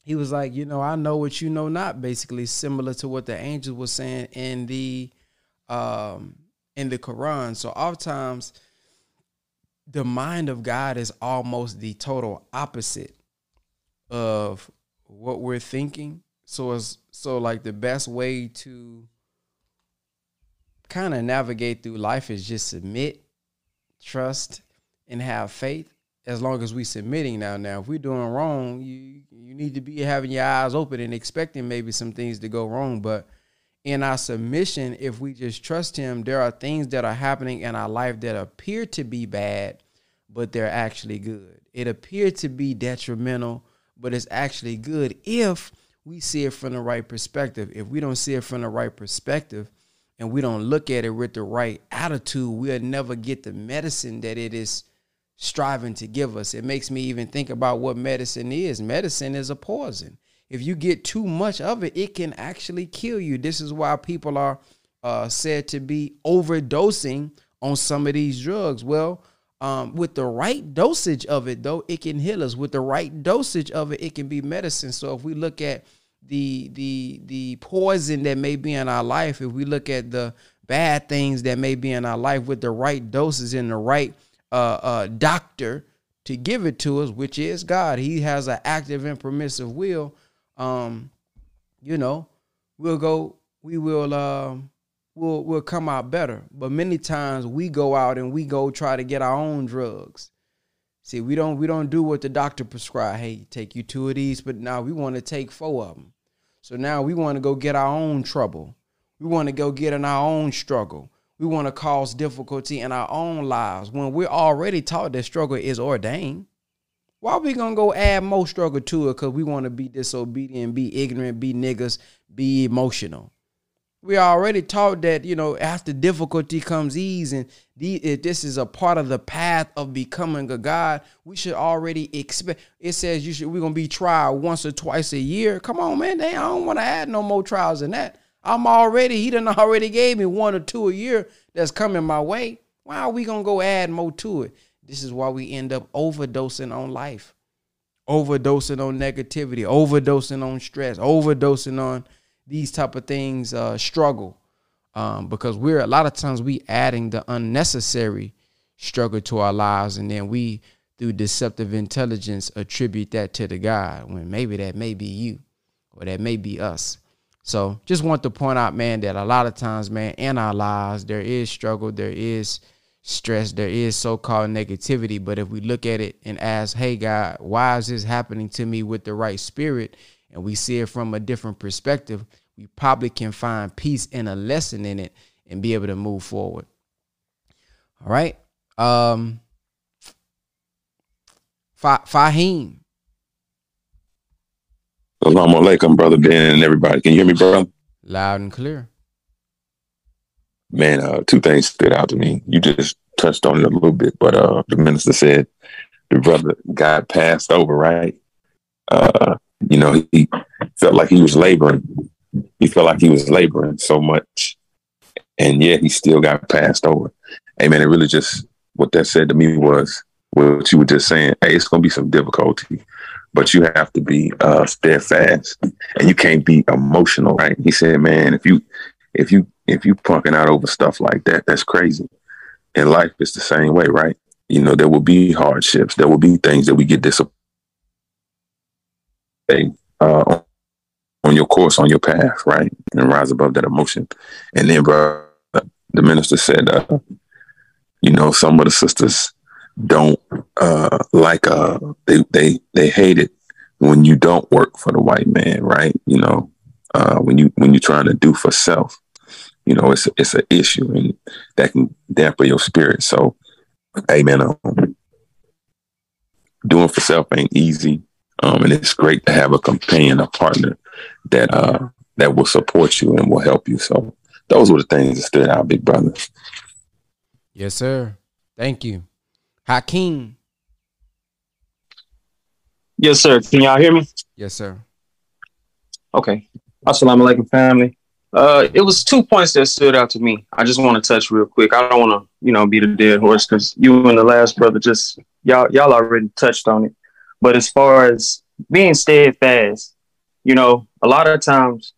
[0.05, 3.26] he was like you know i know what you know not basically similar to what
[3.26, 5.11] the angel was saying in the
[5.68, 6.36] um,
[6.76, 7.56] in the Quran.
[7.56, 8.52] So oftentimes
[9.86, 13.14] the mind of God is almost the total opposite
[14.10, 14.70] of
[15.04, 16.22] what we're thinking.
[16.44, 19.08] So it's so like the best way to
[20.88, 23.24] kind of navigate through life is just submit,
[24.02, 24.62] trust,
[25.08, 25.92] and have faith.
[26.26, 29.80] As long as we submitting now, now if we're doing wrong, you you need to
[29.80, 33.00] be having your eyes open and expecting maybe some things to go wrong.
[33.00, 33.28] But
[33.87, 37.76] in our submission, if we just trust Him, there are things that are happening in
[37.76, 39.80] our life that appear to be bad,
[40.28, 41.61] but they're actually good.
[41.72, 43.64] It appeared to be detrimental,
[43.97, 45.70] but it's actually good if
[46.05, 47.70] we see it from the right perspective.
[47.76, 49.70] If we don't see it from the right perspective
[50.18, 54.20] and we don't look at it with the right attitude, we'll never get the medicine
[54.22, 54.82] that it is
[55.37, 56.55] striving to give us.
[56.55, 58.82] It makes me even think about what medicine is.
[58.82, 60.18] Medicine is a poison
[60.49, 63.38] if you get too much of it, it can actually kill you.
[63.38, 64.59] This is why people are
[65.03, 67.30] uh, said to be overdosing
[67.62, 68.84] on some of these drugs.
[68.84, 69.22] Well,
[69.61, 72.55] um, with the right dosage of it, though, it can heal us.
[72.55, 74.92] With the right dosage of it, it can be medicine.
[74.92, 75.84] So if we look at
[76.22, 80.34] the the the poison that may be in our life, if we look at the
[80.66, 84.12] bad things that may be in our life with the right doses and the right
[84.53, 85.86] uh, uh, doctor
[86.24, 90.14] to give it to us, which is God, He has an active and permissive will
[90.57, 91.11] um,
[91.80, 92.28] you know,
[92.78, 94.70] we'll go, we will, um,
[95.14, 96.44] we'll, we'll come out better.
[96.50, 100.30] But many times we go out and we go try to get our own drugs.
[101.02, 103.20] See, we don't, we don't do what the doctor prescribed.
[103.20, 106.12] Hey, take you two of these, but now we want to take four of them.
[106.62, 108.74] So now we want to go get our own trouble.
[109.20, 111.12] We want to go get in our own struggle.
[111.38, 115.57] We want to cause difficulty in our own lives when we're already taught that struggle
[115.57, 116.46] is ordained.
[117.20, 119.16] Why we gonna go add more struggle to it?
[119.16, 121.98] Cause we want to be disobedient, be ignorant, be niggas,
[122.34, 123.32] be emotional.
[124.02, 127.46] We already taught that you know after difficulty comes ease, and
[127.76, 131.54] the, if this is a part of the path of becoming a god, we should
[131.54, 132.60] already expect.
[132.78, 133.48] It says you should.
[133.48, 135.58] We're gonna be tried once or twice a year.
[135.58, 136.18] Come on, man.
[136.18, 138.20] Dang, I don't want to add no more trials than that.
[138.44, 139.16] I'm already.
[139.16, 142.60] He done already gave me one or two a year that's coming my way.
[142.84, 144.54] Why are we gonna go add more to it?
[144.87, 147.34] This is why we end up overdosing on life,
[148.09, 152.05] overdosing on negativity, overdosing on stress, overdosing on
[152.47, 153.53] these type of things.
[153.53, 154.37] Uh, struggle
[154.95, 158.32] um, because we're a lot of times we adding the unnecessary
[158.76, 160.61] struggle to our lives, and then we
[160.99, 165.41] through deceptive intelligence attribute that to the God when maybe that may be you
[165.93, 166.99] or that may be us.
[167.43, 170.55] So just want to point out, man, that a lot of times, man, in our
[170.55, 172.61] lives there is struggle, there is
[173.07, 175.24] stress, there is so called negativity.
[175.24, 178.66] But if we look at it and ask, hey, God, why is this happening to
[178.66, 179.96] me with the right spirit?
[180.32, 182.26] And we see it from a different perspective,
[182.59, 185.14] we probably can find peace and a lesson in it
[185.46, 186.66] and be able to move forward.
[188.04, 188.36] All right.
[188.76, 189.40] Um,
[191.80, 192.80] Fahim.
[195.22, 197.00] Assalamu alaikum, brother Ben and everybody.
[197.00, 197.70] Can you hear me, brother?
[198.02, 198.88] Loud and clear
[200.70, 202.42] man, uh, two things stood out to me.
[202.46, 205.46] You just touched on it a little bit, but uh, the minister said
[206.10, 208.14] the brother got passed over, right?
[208.88, 209.36] Uh,
[209.68, 210.28] you know, he
[210.78, 212.10] felt like he was laboring.
[212.58, 214.56] He felt like he was laboring so much,
[215.38, 217.12] and yet he still got passed over.
[217.58, 221.08] Hey, man, it really just what that said to me was what you were just
[221.08, 221.34] saying.
[221.40, 222.84] Hey, it's gonna be some difficulty,
[223.32, 227.58] but you have to be uh, steadfast, and you can't be emotional, right?
[227.58, 228.62] He said, man, if you
[229.18, 232.08] if you if you punking out over stuff like that, that's crazy.
[232.74, 234.16] And life, is the same way, right?
[234.48, 235.94] You know, there will be hardships.
[235.94, 237.32] There will be things that we get disappointed
[240.00, 240.40] uh,
[241.24, 242.72] on your course, on your path, right?
[242.92, 244.08] And rise above that emotion.
[244.54, 246.98] And then, bro, the minister said, uh,
[248.02, 249.32] you know, some of the sisters
[249.84, 250.18] don't
[250.56, 253.30] uh like uh they they they hate it
[253.78, 255.94] when you don't work for the white man, right?
[256.06, 256.50] You know,
[256.94, 258.98] uh when you when you're trying to do for self,
[259.66, 261.16] you know, it's it's an issue and
[261.56, 263.02] that can dampen your spirit.
[263.02, 263.36] So,
[264.08, 264.96] hey man, um,
[266.66, 268.02] doing for self ain't easy.
[268.42, 270.78] Um, and it's great to have a companion, a partner
[271.30, 273.78] that uh that will support you and will help you.
[273.78, 274.14] So
[274.48, 276.12] those were the things that stood out, big brother.
[277.52, 278.16] Yes, sir.
[278.56, 279.04] Thank you.
[279.66, 280.36] Hakeem.
[282.98, 283.40] Yes, sir.
[283.40, 284.06] Can y'all hear me?
[284.36, 284.78] Yes, sir.
[286.14, 286.48] Okay.
[286.86, 287.98] Assalamu alaikum, family.
[288.33, 290.47] Uh, it was two points that stood out to me.
[290.53, 291.72] I just want to touch real quick.
[291.72, 294.57] I don't want to, you know, beat a dead horse because you and the last
[294.57, 296.95] brother just y'all y'all already touched on it.
[297.41, 299.95] But as far as being steadfast,
[300.45, 301.95] you know, a lot of times